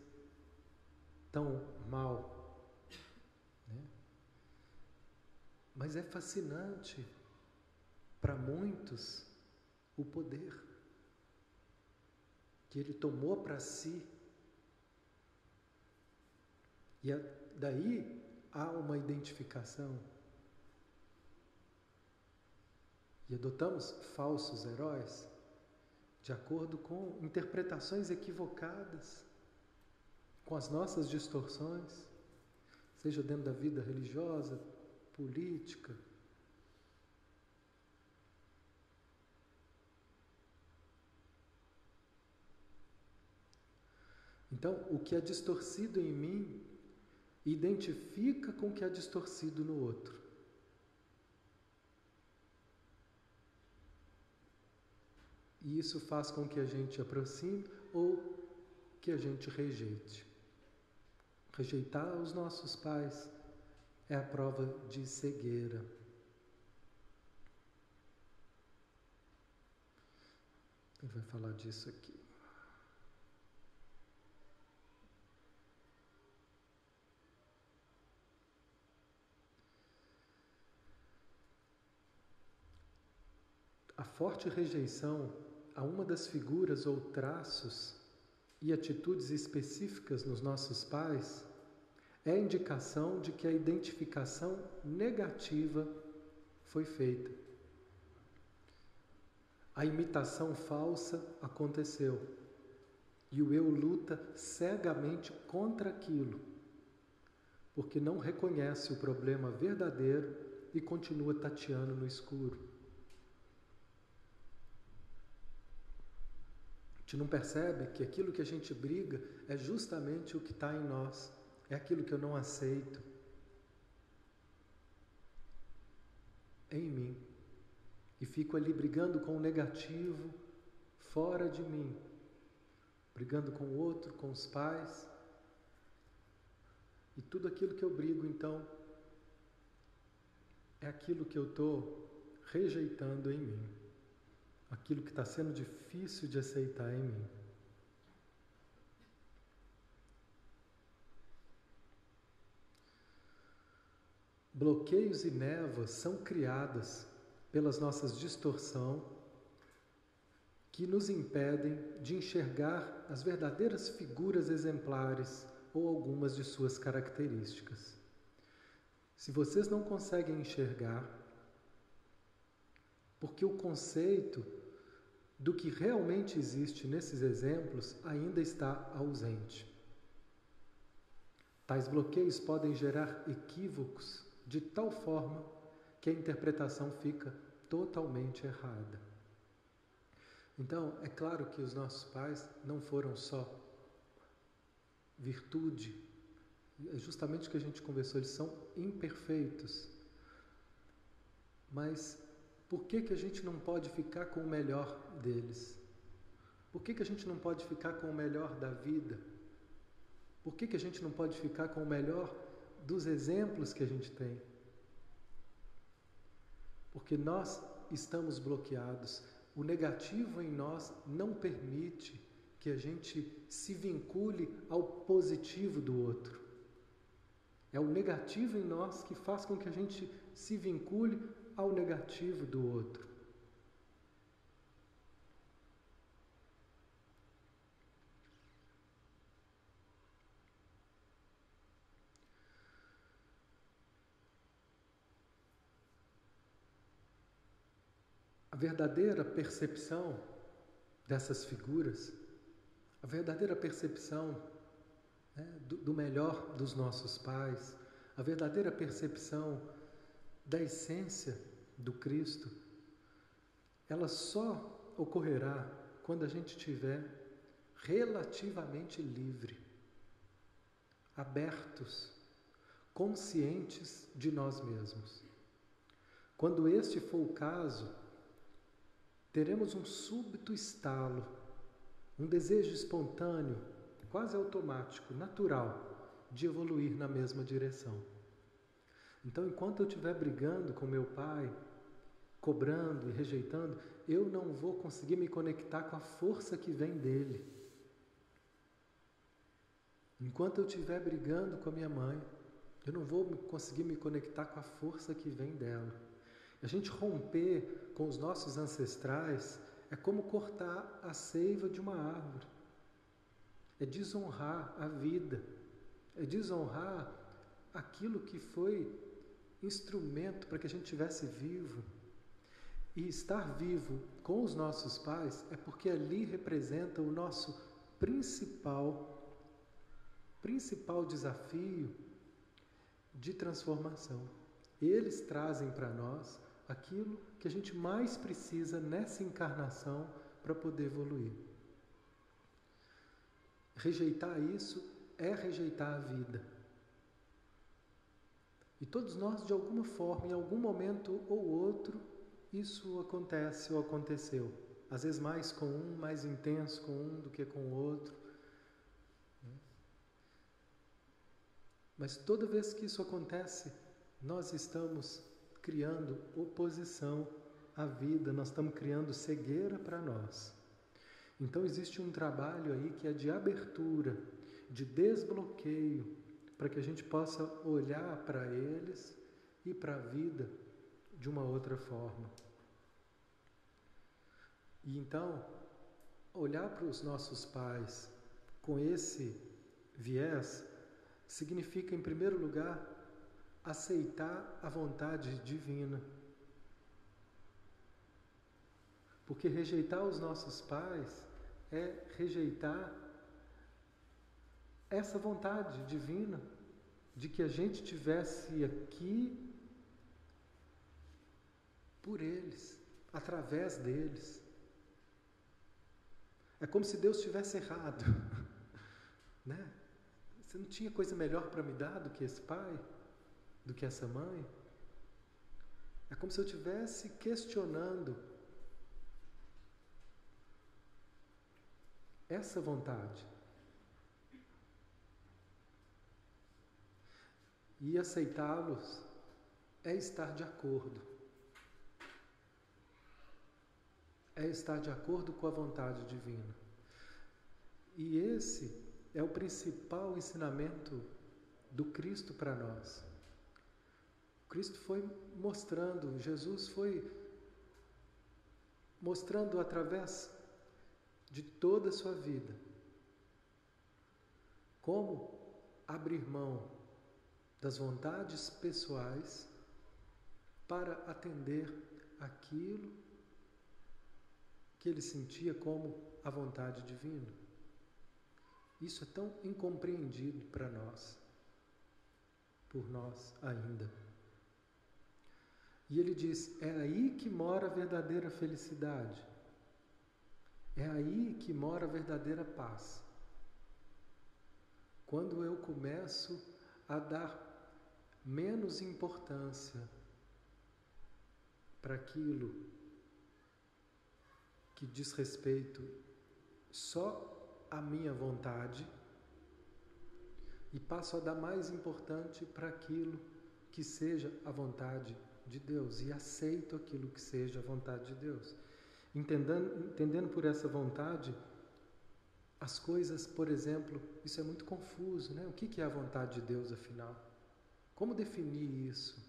[1.32, 2.66] tão mal.
[3.68, 3.82] Né?
[5.76, 7.06] Mas é fascinante
[8.20, 9.26] para muitos
[9.96, 10.54] o poder
[12.70, 14.04] que ele tomou para si.
[17.04, 17.12] E
[17.56, 20.00] daí há uma identificação.
[23.30, 25.28] E adotamos falsos heróis
[26.24, 29.26] de acordo com interpretações equivocadas,
[30.44, 32.08] com as nossas distorções,
[32.98, 34.60] seja dentro da vida religiosa,
[35.14, 35.96] política.
[44.52, 46.62] Então, o que é distorcido em mim
[47.46, 50.19] identifica com o que é distorcido no outro.
[55.70, 58.18] E isso faz com que a gente aproxime ou
[59.00, 60.26] que a gente rejeite.
[61.56, 63.30] Rejeitar os nossos pais
[64.10, 65.86] é a prova de cegueira.
[71.04, 72.20] Ele vai falar disso aqui.
[83.96, 85.48] A forte rejeição
[85.80, 87.96] a uma das figuras ou traços
[88.62, 91.46] e atitudes específicas nos nossos pais
[92.26, 95.88] é indicação de que a identificação negativa
[96.66, 97.32] foi feita.
[99.74, 102.20] A imitação falsa aconteceu
[103.32, 106.42] e o eu luta cegamente contra aquilo,
[107.74, 110.36] porque não reconhece o problema verdadeiro
[110.74, 112.69] e continua tateando no escuro.
[117.10, 120.84] Gente não percebe que aquilo que a gente briga é justamente o que está em
[120.88, 121.34] nós,
[121.68, 123.02] é aquilo que eu não aceito
[126.70, 127.18] em mim.
[128.22, 130.32] E fico ali brigando com o negativo
[131.00, 131.98] fora de mim,
[133.16, 135.10] brigando com o outro, com os pais.
[137.18, 138.64] E tudo aquilo que eu brigo, então,
[140.80, 142.08] é aquilo que eu estou
[142.52, 143.79] rejeitando em mim
[144.70, 147.28] aquilo que está sendo difícil de aceitar em mim.
[154.54, 157.08] Bloqueios e névoas são criadas
[157.52, 159.04] pelas nossas distorção
[160.72, 167.98] que nos impedem de enxergar as verdadeiras figuras exemplares ou algumas de suas características.
[169.16, 171.19] Se vocês não conseguem enxergar,
[173.20, 174.46] Porque o conceito
[175.38, 179.66] do que realmente existe nesses exemplos ainda está ausente.
[181.66, 185.46] Tais bloqueios podem gerar equívocos de tal forma
[186.02, 187.34] que a interpretação fica
[187.70, 189.00] totalmente errada.
[190.58, 193.48] Então, é claro que os nossos pais não foram só
[195.18, 195.96] virtude,
[196.92, 199.90] é justamente o que a gente conversou, eles são imperfeitos.
[201.72, 202.18] Mas
[202.70, 204.88] por que, que a gente não pode ficar com o melhor
[205.24, 205.76] deles?
[206.72, 209.20] Por que, que a gente não pode ficar com o melhor da vida?
[210.44, 212.32] Por que, que a gente não pode ficar com o melhor
[212.86, 214.40] dos exemplos que a gente tem?
[216.92, 217.60] Porque nós
[217.92, 219.24] estamos bloqueados.
[219.56, 222.24] O negativo em nós não permite
[222.60, 226.40] que a gente se vincule ao positivo do outro.
[227.74, 231.20] É o negativo em nós que faz com que a gente se vincule
[231.60, 233.06] ao negativo do outro.
[248.50, 250.18] A verdadeira percepção
[251.10, 252.14] dessas figuras,
[253.04, 254.42] a verdadeira percepção
[255.36, 257.76] né, do, do melhor dos nossos pais,
[258.16, 259.62] a verdadeira percepção
[260.46, 261.49] da essência
[261.80, 262.50] do Cristo,
[263.88, 265.68] ela só ocorrerá
[266.04, 267.04] quando a gente estiver
[267.84, 269.58] relativamente livre,
[271.16, 272.12] abertos,
[272.94, 275.24] conscientes de nós mesmos.
[276.38, 277.90] Quando este for o caso,
[279.32, 281.26] teremos um súbito estalo,
[282.18, 283.58] um desejo espontâneo,
[284.10, 288.00] quase automático, natural, de evoluir na mesma direção.
[289.24, 291.52] Então, enquanto eu estiver brigando com meu pai,
[292.42, 297.46] cobrando e rejeitando, eu não vou conseguir me conectar com a força que vem dele.
[300.20, 302.22] Enquanto eu estiver brigando com a minha mãe,
[302.86, 305.94] eu não vou conseguir me conectar com a força que vem dela.
[306.62, 309.60] A gente romper com os nossos ancestrais
[309.90, 312.48] é como cortar a seiva de uma árvore.
[313.80, 315.42] É desonrar a vida.
[316.16, 317.14] É desonrar
[317.74, 318.92] aquilo que foi
[319.64, 321.82] instrumento para que a gente tivesse vivo.
[323.00, 327.58] E estar vivo com os nossos pais é porque ali representa o nosso
[327.98, 329.16] principal
[330.42, 331.96] principal desafio
[333.14, 334.20] de transformação.
[334.82, 340.06] Eles trazem para nós aquilo que a gente mais precisa nessa encarnação
[340.44, 341.32] para poder evoluir.
[343.78, 344.84] Rejeitar isso
[345.18, 346.46] é rejeitar a vida.
[348.82, 352.09] E todos nós, de alguma forma, em algum momento ou outro,
[352.52, 354.52] isso acontece ou aconteceu.
[354.90, 358.14] Às vezes mais com um, mais intenso com um do que com o outro.
[361.98, 363.72] Mas toda vez que isso acontece,
[364.22, 365.22] nós estamos
[365.62, 367.28] criando oposição
[367.76, 370.54] à vida, nós estamos criando cegueira para nós.
[371.40, 374.18] Então existe um trabalho aí que é de abertura,
[374.70, 376.18] de desbloqueio,
[376.58, 379.16] para que a gente possa olhar para eles
[379.66, 380.50] e para a vida
[381.20, 382.30] de uma outra forma.
[384.84, 385.46] E então,
[386.34, 388.10] olhar para os nossos pais
[388.62, 389.40] com esse
[389.96, 390.64] viés
[391.28, 392.80] significa, em primeiro lugar,
[393.64, 396.02] aceitar a vontade divina.
[399.26, 401.24] Porque rejeitar os nossos pais
[401.72, 401.84] é
[402.18, 402.92] rejeitar
[404.90, 406.42] essa vontade divina
[407.16, 409.49] de que a gente tivesse aqui
[412.02, 412.78] por eles,
[413.12, 414.42] através deles.
[416.60, 418.04] É como se Deus tivesse errado,
[419.46, 419.74] né?
[420.46, 422.80] Você não tinha coisa melhor para me dar do que esse pai,
[423.66, 424.46] do que essa mãe?
[426.10, 428.18] É como se eu estivesse questionando
[432.28, 433.26] essa vontade.
[437.80, 439.02] E aceitá-los
[439.84, 441.09] é estar de acordo.
[444.40, 446.56] É estar de acordo com a vontade divina.
[447.96, 448.66] E esse
[449.14, 451.02] é o principal ensinamento
[451.72, 453.04] do Cristo para nós.
[454.48, 455.04] Cristo foi
[455.36, 456.94] mostrando, Jesus foi
[459.02, 460.30] mostrando através
[461.30, 462.56] de toda a sua vida
[464.82, 465.38] como
[465.86, 466.72] abrir mão
[467.60, 469.50] das vontades pessoais
[470.68, 471.68] para atender
[472.20, 473.09] aquilo
[474.80, 477.28] que ele sentia como a vontade divina.
[478.80, 481.18] Isso é tão incompreendido para nós,
[482.70, 483.92] por nós ainda.
[485.90, 489.22] E ele diz: é aí que mora a verdadeira felicidade,
[490.78, 493.02] é aí que mora a verdadeira paz.
[495.06, 496.40] Quando eu começo
[496.88, 497.50] a dar
[498.24, 499.82] menos importância
[501.82, 502.79] para aquilo
[504.80, 505.84] que diz respeito
[506.72, 508.88] só à minha vontade
[510.72, 513.20] e passo a dar mais importante para aquilo
[513.74, 518.56] que seja a vontade de Deus e aceito aquilo que seja a vontade de Deus.
[519.14, 521.36] Entendendo, entendendo por essa vontade
[522.58, 525.46] as coisas, por exemplo, isso é muito confuso, né?
[525.46, 527.14] O que é a vontade de Deus, afinal?
[527.96, 529.22] Como definir isso?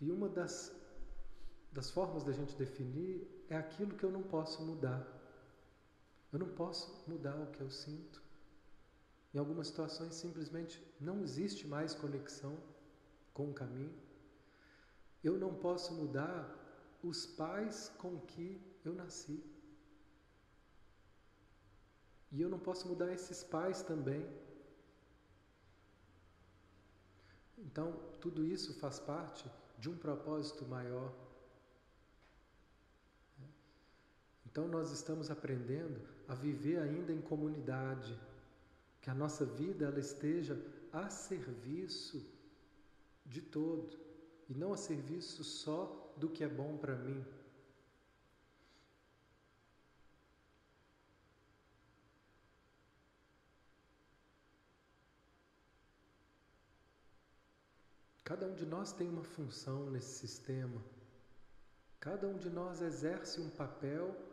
[0.00, 0.74] E uma das,
[1.70, 5.06] das formas da gente definir é aquilo que eu não posso mudar.
[6.32, 8.22] Eu não posso mudar o que eu sinto.
[9.32, 12.56] Em algumas situações, simplesmente não existe mais conexão
[13.32, 13.94] com o caminho.
[15.22, 16.54] Eu não posso mudar
[17.02, 19.42] os pais com que eu nasci.
[22.30, 24.26] E eu não posso mudar esses pais também.
[27.56, 31.12] Então, tudo isso faz parte de um propósito maior.
[34.50, 38.18] Então, nós estamos aprendendo a viver ainda em comunidade,
[39.00, 40.58] que a nossa vida ela esteja
[40.90, 42.26] a serviço
[43.26, 43.98] de todo
[44.48, 47.22] e não a serviço só do que é bom para mim.
[58.24, 60.82] Cada um de nós tem uma função nesse sistema.
[62.00, 64.27] Cada um de nós exerce um papel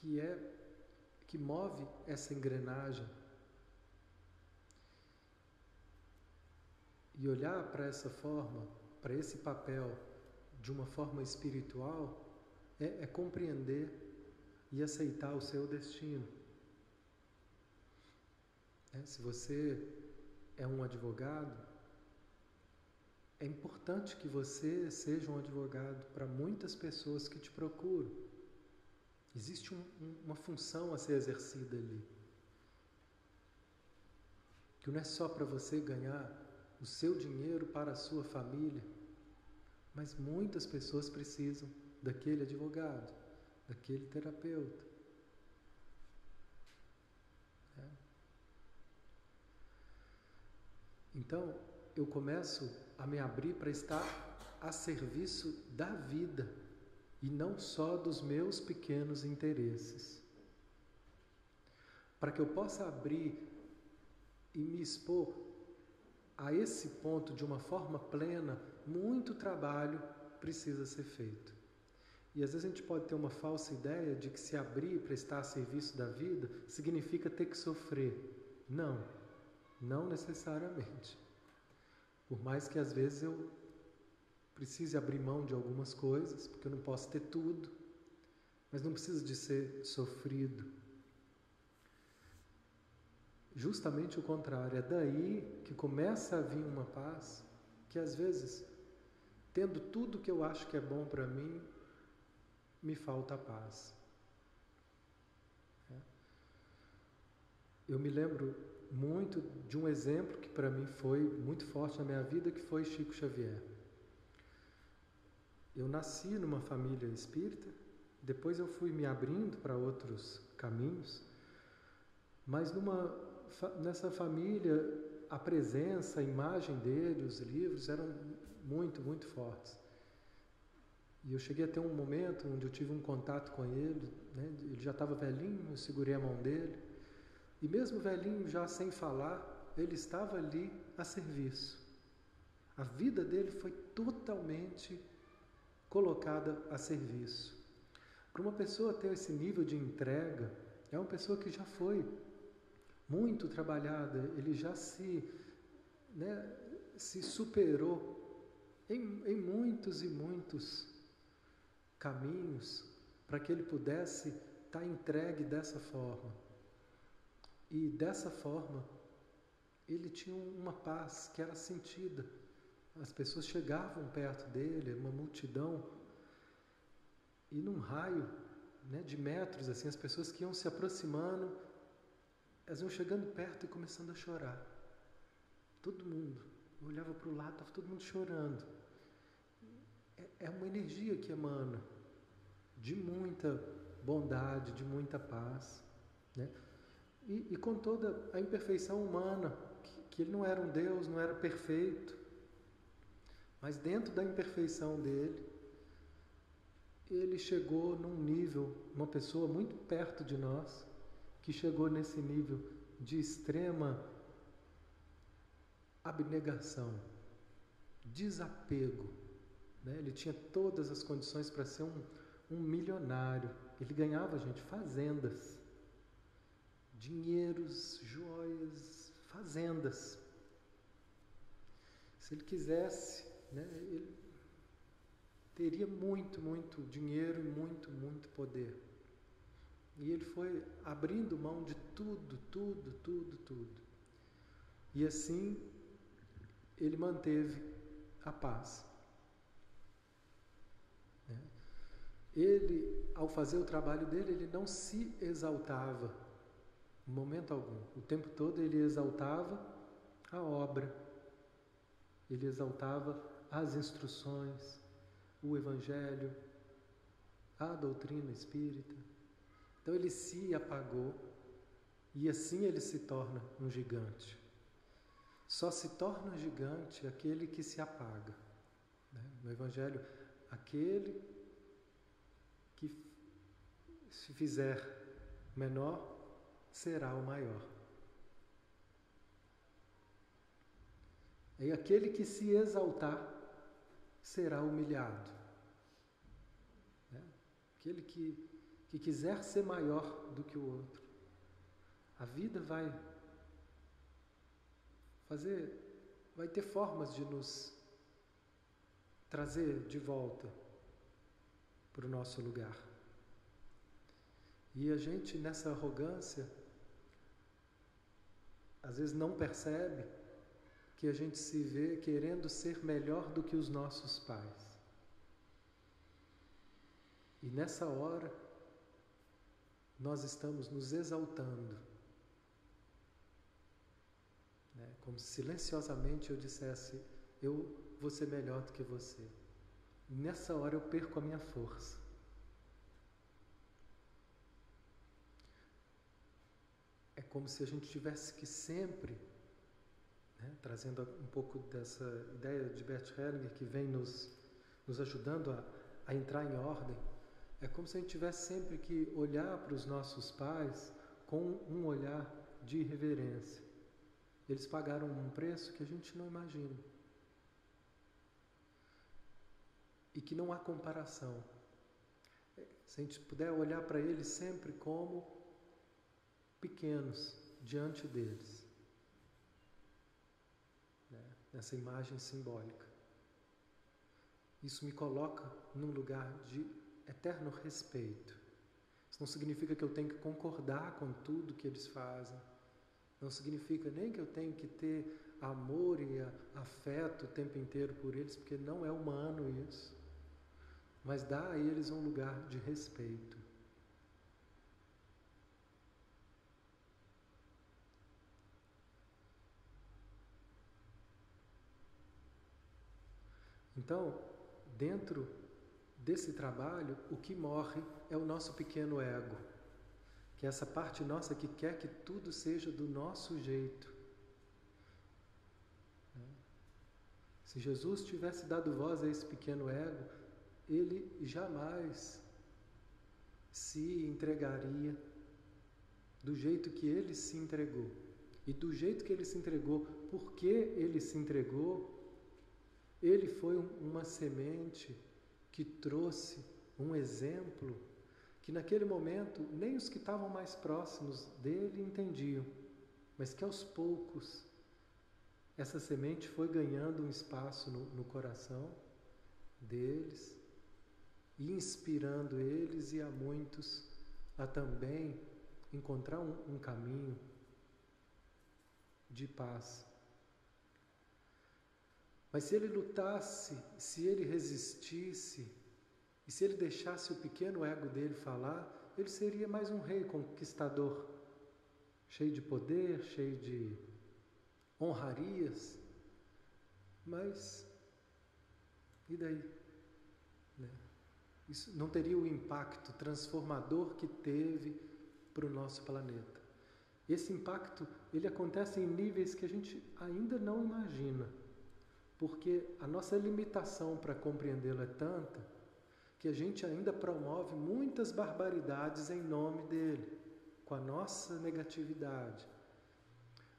[0.00, 0.34] que é
[1.26, 3.06] que move essa engrenagem.
[7.14, 8.66] E olhar para essa forma,
[9.02, 9.96] para esse papel
[10.60, 12.26] de uma forma espiritual
[12.78, 13.92] é, é compreender
[14.72, 16.26] e aceitar o seu destino.
[18.94, 19.86] É, se você
[20.56, 21.56] é um advogado,
[23.38, 28.29] é importante que você seja um advogado para muitas pessoas que te procuram.
[29.34, 29.82] Existe um,
[30.24, 32.04] uma função a ser exercida ali.
[34.82, 36.24] Que não é só para você ganhar
[36.80, 38.82] o seu dinheiro para a sua família,
[39.94, 41.68] mas muitas pessoas precisam
[42.02, 43.12] daquele advogado,
[43.68, 44.90] daquele terapeuta.
[51.14, 51.54] Então,
[51.96, 54.02] eu começo a me abrir para estar
[54.60, 56.48] a serviço da vida
[57.22, 60.22] e não só dos meus pequenos interesses.
[62.18, 63.38] Para que eu possa abrir
[64.54, 65.32] e me expor
[66.36, 70.02] a esse ponto de uma forma plena, muito trabalho
[70.40, 71.54] precisa ser feito.
[72.34, 75.14] E às vezes a gente pode ter uma falsa ideia de que se abrir para
[75.14, 78.64] estar a serviço da vida significa ter que sofrer.
[78.68, 79.04] Não.
[79.80, 81.18] Não necessariamente.
[82.28, 83.50] Por mais que às vezes eu
[84.60, 87.72] precise abrir mão de algumas coisas, porque eu não posso ter tudo,
[88.70, 90.70] mas não precisa de ser sofrido.
[93.56, 97.42] Justamente o contrário, é daí que começa a vir uma paz
[97.88, 98.62] que às vezes,
[99.54, 101.58] tendo tudo que eu acho que é bom para mim,
[102.82, 103.94] me falta a paz.
[105.90, 106.00] É.
[107.88, 108.54] Eu me lembro
[108.90, 112.84] muito de um exemplo que para mim foi muito forte na minha vida, que foi
[112.84, 113.69] Chico Xavier.
[115.80, 117.68] Eu nasci numa família espírita,
[118.22, 121.22] depois eu fui me abrindo para outros caminhos,
[122.46, 122.98] mas numa,
[123.82, 124.74] nessa família
[125.30, 128.14] a presença, a imagem dele, os livros eram
[128.62, 129.74] muito, muito fortes.
[131.24, 134.52] E eu cheguei a ter um momento onde eu tive um contato com ele, né?
[134.64, 136.76] ele já estava velhinho, eu segurei a mão dele,
[137.62, 139.38] e mesmo velhinho, já sem falar,
[139.78, 141.78] ele estava ali a serviço.
[142.76, 145.08] A vida dele foi totalmente
[145.90, 147.60] colocada a serviço.
[148.32, 150.50] Para uma pessoa ter esse nível de entrega,
[150.90, 152.02] é uma pessoa que já foi
[153.08, 155.28] muito trabalhada, ele já se,
[156.14, 156.56] né,
[156.96, 158.16] se superou
[158.88, 160.86] em, em muitos e muitos
[161.98, 162.84] caminhos
[163.26, 164.32] para que ele pudesse
[164.66, 166.32] estar entregue dessa forma.
[167.68, 168.84] E dessa forma,
[169.88, 172.24] ele tinha uma paz que era sentida.
[172.98, 175.84] As pessoas chegavam perto dele, uma multidão,
[177.50, 178.28] e num raio
[178.88, 181.56] né, de metros, assim, as pessoas que iam se aproximando,
[182.66, 184.64] elas iam chegando perto e começando a chorar.
[185.82, 186.44] Todo mundo.
[186.80, 188.64] Eu olhava para o lado, estava todo mundo chorando.
[190.16, 191.82] É, é uma energia que emana
[192.76, 193.62] de muita
[194.02, 195.82] bondade, de muita paz.
[196.36, 196.48] Né?
[197.26, 201.20] E, e com toda a imperfeição humana, que, que ele não era um Deus, não
[201.20, 202.16] era perfeito,
[203.60, 205.48] mas dentro da imperfeição dele,
[207.10, 210.86] ele chegou num nível, uma pessoa muito perto de nós,
[211.42, 212.60] que chegou nesse nível
[213.00, 214.02] de extrema
[216.04, 216.92] abnegação,
[218.04, 219.12] desapego.
[219.84, 219.98] Né?
[219.98, 222.02] Ele tinha todas as condições para ser um,
[222.50, 223.50] um milionário.
[223.80, 225.58] Ele ganhava, gente, fazendas,
[226.98, 230.18] dinheiros, joias, fazendas.
[232.18, 234.16] Se ele quisesse, né, ele
[235.54, 238.74] teria muito, muito dinheiro e muito, muito poder.
[239.98, 243.82] E ele foi abrindo mão de tudo, tudo, tudo, tudo.
[244.94, 245.60] E assim
[246.78, 247.62] ele manteve
[248.24, 248.84] a paz.
[251.28, 251.38] Né?
[252.34, 256.10] Ele, ao fazer o trabalho dele, ele não se exaltava,
[257.06, 257.76] em momento algum.
[257.94, 259.60] O tempo todo ele exaltava
[260.32, 260.90] a obra,
[262.30, 264.80] ele exaltava as instruções,
[265.42, 266.34] o Evangelho,
[267.58, 268.94] a doutrina espírita.
[269.82, 271.14] Então ele se apagou
[272.14, 274.38] e assim ele se torna um gigante.
[275.48, 278.34] Só se torna gigante aquele que se apaga.
[279.12, 279.30] Né?
[279.42, 280.00] No Evangelho,
[280.50, 281.20] aquele
[282.76, 282.88] que
[284.08, 284.80] se fizer
[285.56, 286.18] menor
[286.70, 287.66] será o maior.
[291.58, 293.39] E aquele que se exaltar
[294.30, 295.28] será humilhado.
[297.10, 297.22] Né?
[297.76, 298.26] Aquele que,
[298.88, 300.04] que quiser ser maior
[300.36, 301.00] do que o outro.
[302.16, 302.86] A vida vai
[305.28, 305.60] fazer,
[306.36, 307.50] vai ter formas de nos
[309.28, 310.48] trazer de volta
[311.92, 312.76] para o nosso lugar.
[314.76, 316.48] E a gente nessa arrogância,
[318.80, 320.19] às vezes não percebe
[321.00, 324.66] que a gente se vê querendo ser melhor do que os nossos pais.
[327.42, 328.30] E nessa hora,
[329.98, 331.90] nós estamos nos exaltando
[334.80, 334.88] né?
[335.02, 337.00] Como silenciosamente eu dissesse:
[337.42, 337.54] Eu
[338.00, 339.24] vou ser melhor do que você.
[340.08, 341.98] Nessa hora eu perco a minha força.
[347.14, 349.16] É como se a gente tivesse que sempre,
[350.40, 354.30] né, trazendo um pouco dessa ideia de Bert Hellinger que vem nos,
[354.86, 355.64] nos ajudando a,
[356.06, 356.96] a entrar em ordem,
[357.60, 360.92] é como se a gente tivesse sempre que olhar para os nossos pais
[361.26, 362.24] com um olhar
[362.64, 363.62] de reverência.
[364.48, 366.76] Eles pagaram um preço que a gente não imagina.
[370.14, 371.44] E que não há comparação.
[372.86, 375.24] Se a gente puder olhar para eles sempre como
[376.60, 378.59] pequenos diante deles.
[381.52, 382.86] Nessa imagem simbólica.
[384.62, 386.64] Isso me coloca num lugar de
[387.08, 388.34] eterno respeito.
[389.10, 392.38] Isso não significa que eu tenho que concordar com tudo que eles fazem
[393.20, 396.20] não significa nem que eu tenho que ter amor e
[396.54, 399.94] afeto o tempo inteiro por eles, porque não é humano isso.
[401.04, 403.38] Mas dá a eles um lugar de respeito.
[413.80, 414.02] Então,
[414.86, 415.20] dentro
[416.08, 417.82] desse trabalho, o que morre
[418.14, 419.36] é o nosso pequeno ego
[420.40, 423.92] que é essa parte nossa que quer que tudo seja do nosso jeito.
[427.44, 430.04] Se Jesus tivesse dado voz a esse pequeno ego,
[430.66, 432.18] ele jamais
[433.52, 434.96] se entregaria
[436.24, 437.90] do jeito que ele se entregou.
[438.46, 441.99] E do jeito que ele se entregou, porque ele se entregou,
[443.02, 444.96] ele foi uma semente
[445.50, 446.44] que trouxe
[446.78, 447.76] um exemplo
[448.42, 452.44] que naquele momento nem os que estavam mais próximos dele entendiam,
[453.18, 454.44] mas que aos poucos
[455.56, 458.70] essa semente foi ganhando um espaço no, no coração
[459.60, 460.34] deles
[461.38, 463.88] e inspirando eles e a muitos
[464.38, 465.20] a também
[465.72, 467.18] encontrar um, um caminho
[469.10, 469.89] de paz.
[472.32, 475.42] Mas se ele lutasse, se ele resistisse,
[476.30, 478.60] E se ele deixasse o pequeno ego dele falar,
[478.96, 481.04] ele seria mais um rei conquistador,
[482.08, 483.76] cheio de poder, cheio de
[484.80, 485.76] honrarias.
[487.04, 487.66] Mas,
[489.08, 489.42] e daí?
[490.56, 490.70] Né?
[491.48, 494.80] Isso não teria o impacto transformador que teve
[495.34, 496.40] para o nosso planeta.
[497.08, 501.28] Esse impacto ele acontece em níveis que a gente ainda não imagina,
[502.20, 505.40] porque a nossa limitação para compreendê-lo é tanta
[506.18, 510.20] que a gente ainda promove muitas barbaridades em nome dele,
[510.66, 512.46] com a nossa negatividade.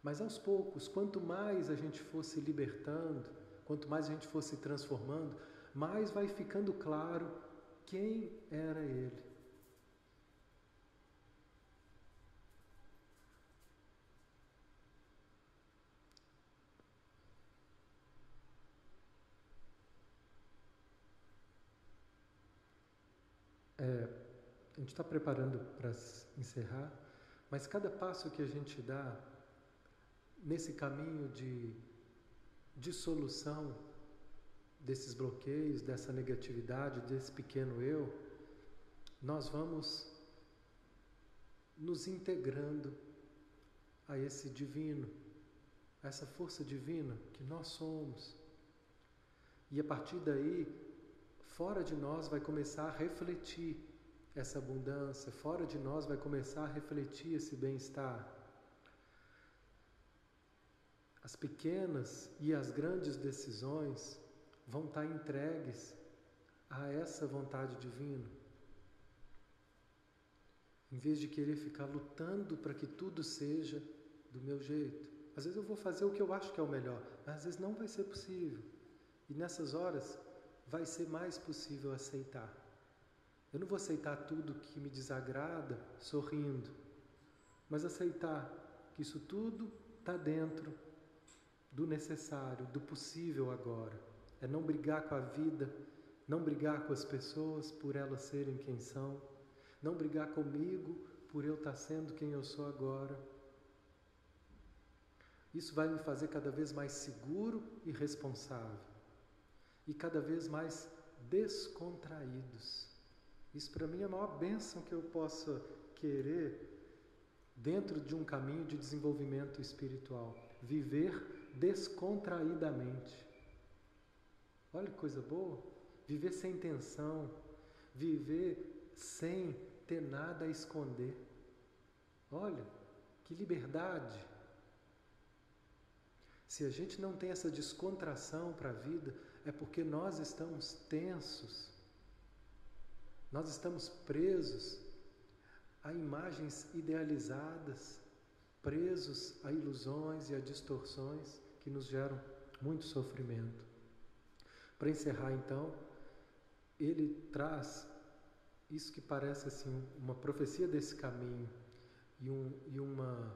[0.04, 3.26] Mas aos poucos, quanto mais a gente fosse libertando,
[3.66, 5.36] quanto mais a gente fosse transformando,
[5.74, 7.28] mais vai ficando claro
[7.84, 9.31] quem era ele.
[23.84, 24.08] É,
[24.78, 25.90] a gente está preparando para
[26.38, 26.94] encerrar,
[27.50, 29.20] mas cada passo que a gente dá
[30.44, 31.74] nesse caminho de
[32.78, 33.76] dissolução
[34.80, 38.14] desses bloqueios, dessa negatividade, desse pequeno eu,
[39.20, 39.88] nós vamos
[41.76, 42.96] nos integrando
[44.08, 45.10] a esse divino,
[46.04, 48.38] a essa força divina que nós somos.
[49.72, 50.68] E a partir daí,
[51.58, 53.72] fora de nós vai começar a refletir
[54.42, 58.20] essa abundância, fora de nós vai começar a refletir esse bem-estar.
[61.28, 64.20] As pequenas e as grandes decisões
[64.68, 65.94] vão estar entregues
[66.70, 68.30] a essa vontade divina.
[70.92, 73.82] Em vez de querer ficar lutando para que tudo seja
[74.32, 75.06] do meu jeito.
[75.36, 77.44] Às vezes eu vou fazer o que eu acho que é o melhor, mas às
[77.46, 78.62] vezes não vai ser possível.
[79.30, 80.20] E nessas horas
[80.72, 82.50] vai ser mais possível aceitar.
[83.52, 86.72] Eu não vou aceitar tudo que me desagrada sorrindo,
[87.70, 88.50] mas aceitar
[88.96, 89.70] que isso tudo
[90.00, 90.74] está dentro
[91.74, 94.00] do necessário, do possível agora.
[94.42, 95.70] É não brigar com a vida,
[96.26, 99.22] não brigar com as pessoas por elas serem quem são,
[99.84, 100.96] não brigar comigo
[101.30, 103.20] por eu estar tá sendo quem eu sou agora.
[105.54, 108.91] Isso vai me fazer cada vez mais seguro e responsável
[109.88, 110.90] e cada vez mais
[111.30, 112.88] descontraídos.
[113.54, 115.62] Isso para mim é a maior bênção que eu possa
[115.96, 116.72] querer
[117.56, 120.36] dentro de um caminho de desenvolvimento espiritual.
[120.62, 121.14] Viver
[121.56, 123.26] descontraídamente.
[124.74, 125.62] Olha que coisa boa.
[126.08, 127.30] Viver sem tensão.
[127.94, 129.54] Viver sem
[129.86, 131.16] ter nada a esconder.
[132.32, 132.66] Olha,
[133.26, 134.26] que liberdade.
[136.48, 139.14] Se a gente não tem essa descontração para a vida,
[139.46, 141.70] é porque nós estamos tensos,
[143.32, 144.80] nós estamos presos
[145.84, 148.00] a imagens idealizadas,
[148.62, 152.20] presos a ilusões e a distorções que nos geram
[152.62, 153.64] muito sofrimento.
[154.78, 155.74] Para encerrar, então,
[156.80, 157.88] ele traz
[158.70, 161.50] isso que parece assim uma profecia desse caminho
[162.20, 163.36] e, um, e uma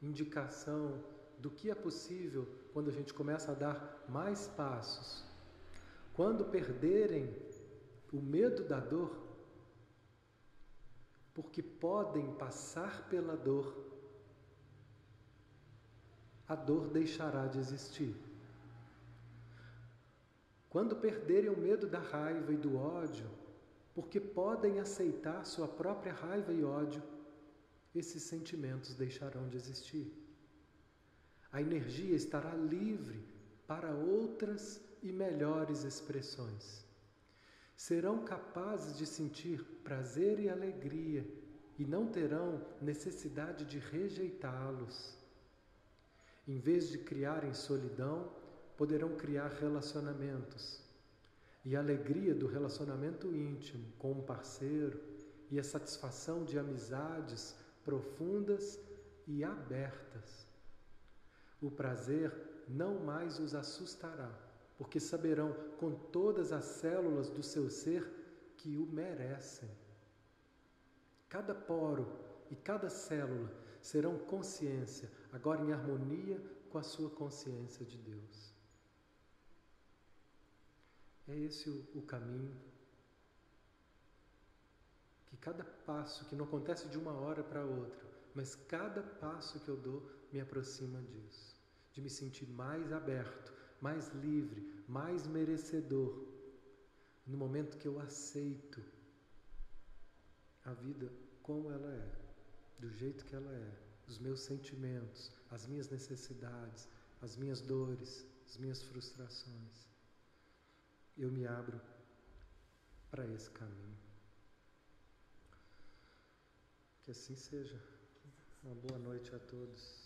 [0.00, 1.02] indicação
[1.38, 5.29] do que é possível quando a gente começa a dar mais passos
[6.20, 7.34] quando perderem
[8.12, 9.10] o medo da dor,
[11.32, 13.74] porque podem passar pela dor,
[16.46, 18.14] a dor deixará de existir.
[20.68, 23.30] Quando perderem o medo da raiva e do ódio,
[23.94, 27.02] porque podem aceitar sua própria raiva e ódio,
[27.94, 30.12] esses sentimentos deixarão de existir.
[31.50, 33.26] A energia estará livre
[33.66, 36.84] para outras e melhores expressões.
[37.76, 41.26] Serão capazes de sentir prazer e alegria
[41.78, 45.16] e não terão necessidade de rejeitá-los.
[46.46, 48.30] Em vez de criarem solidão,
[48.76, 50.82] poderão criar relacionamentos.
[51.64, 55.00] E a alegria do relacionamento íntimo com um parceiro
[55.50, 58.78] e a satisfação de amizades profundas
[59.26, 60.46] e abertas.
[61.60, 62.32] O prazer
[62.68, 64.49] não mais os assustará
[64.80, 68.10] porque saberão com todas as células do seu ser
[68.56, 69.68] que o merecem.
[71.28, 72.10] Cada poro
[72.50, 73.52] e cada célula
[73.82, 78.54] serão consciência, agora em harmonia com a sua consciência de Deus.
[81.28, 82.58] É esse o, caminho.
[85.26, 88.00] Que cada passo, que não acontece de uma hora para outra,
[88.34, 91.54] mas cada passo que eu dou me aproxima disso,
[91.92, 96.26] de me sentir mais aberto mais livre, mais merecedor,
[97.26, 98.82] no momento que eu aceito
[100.64, 101.10] a vida
[101.42, 103.78] como ela é, do jeito que ela é,
[104.08, 106.88] os meus sentimentos, as minhas necessidades,
[107.22, 109.86] as minhas dores, as minhas frustrações,
[111.16, 111.80] eu me abro
[113.10, 113.98] para esse caminho.
[117.02, 117.80] Que assim seja.
[118.62, 119.99] Uma boa noite a todos.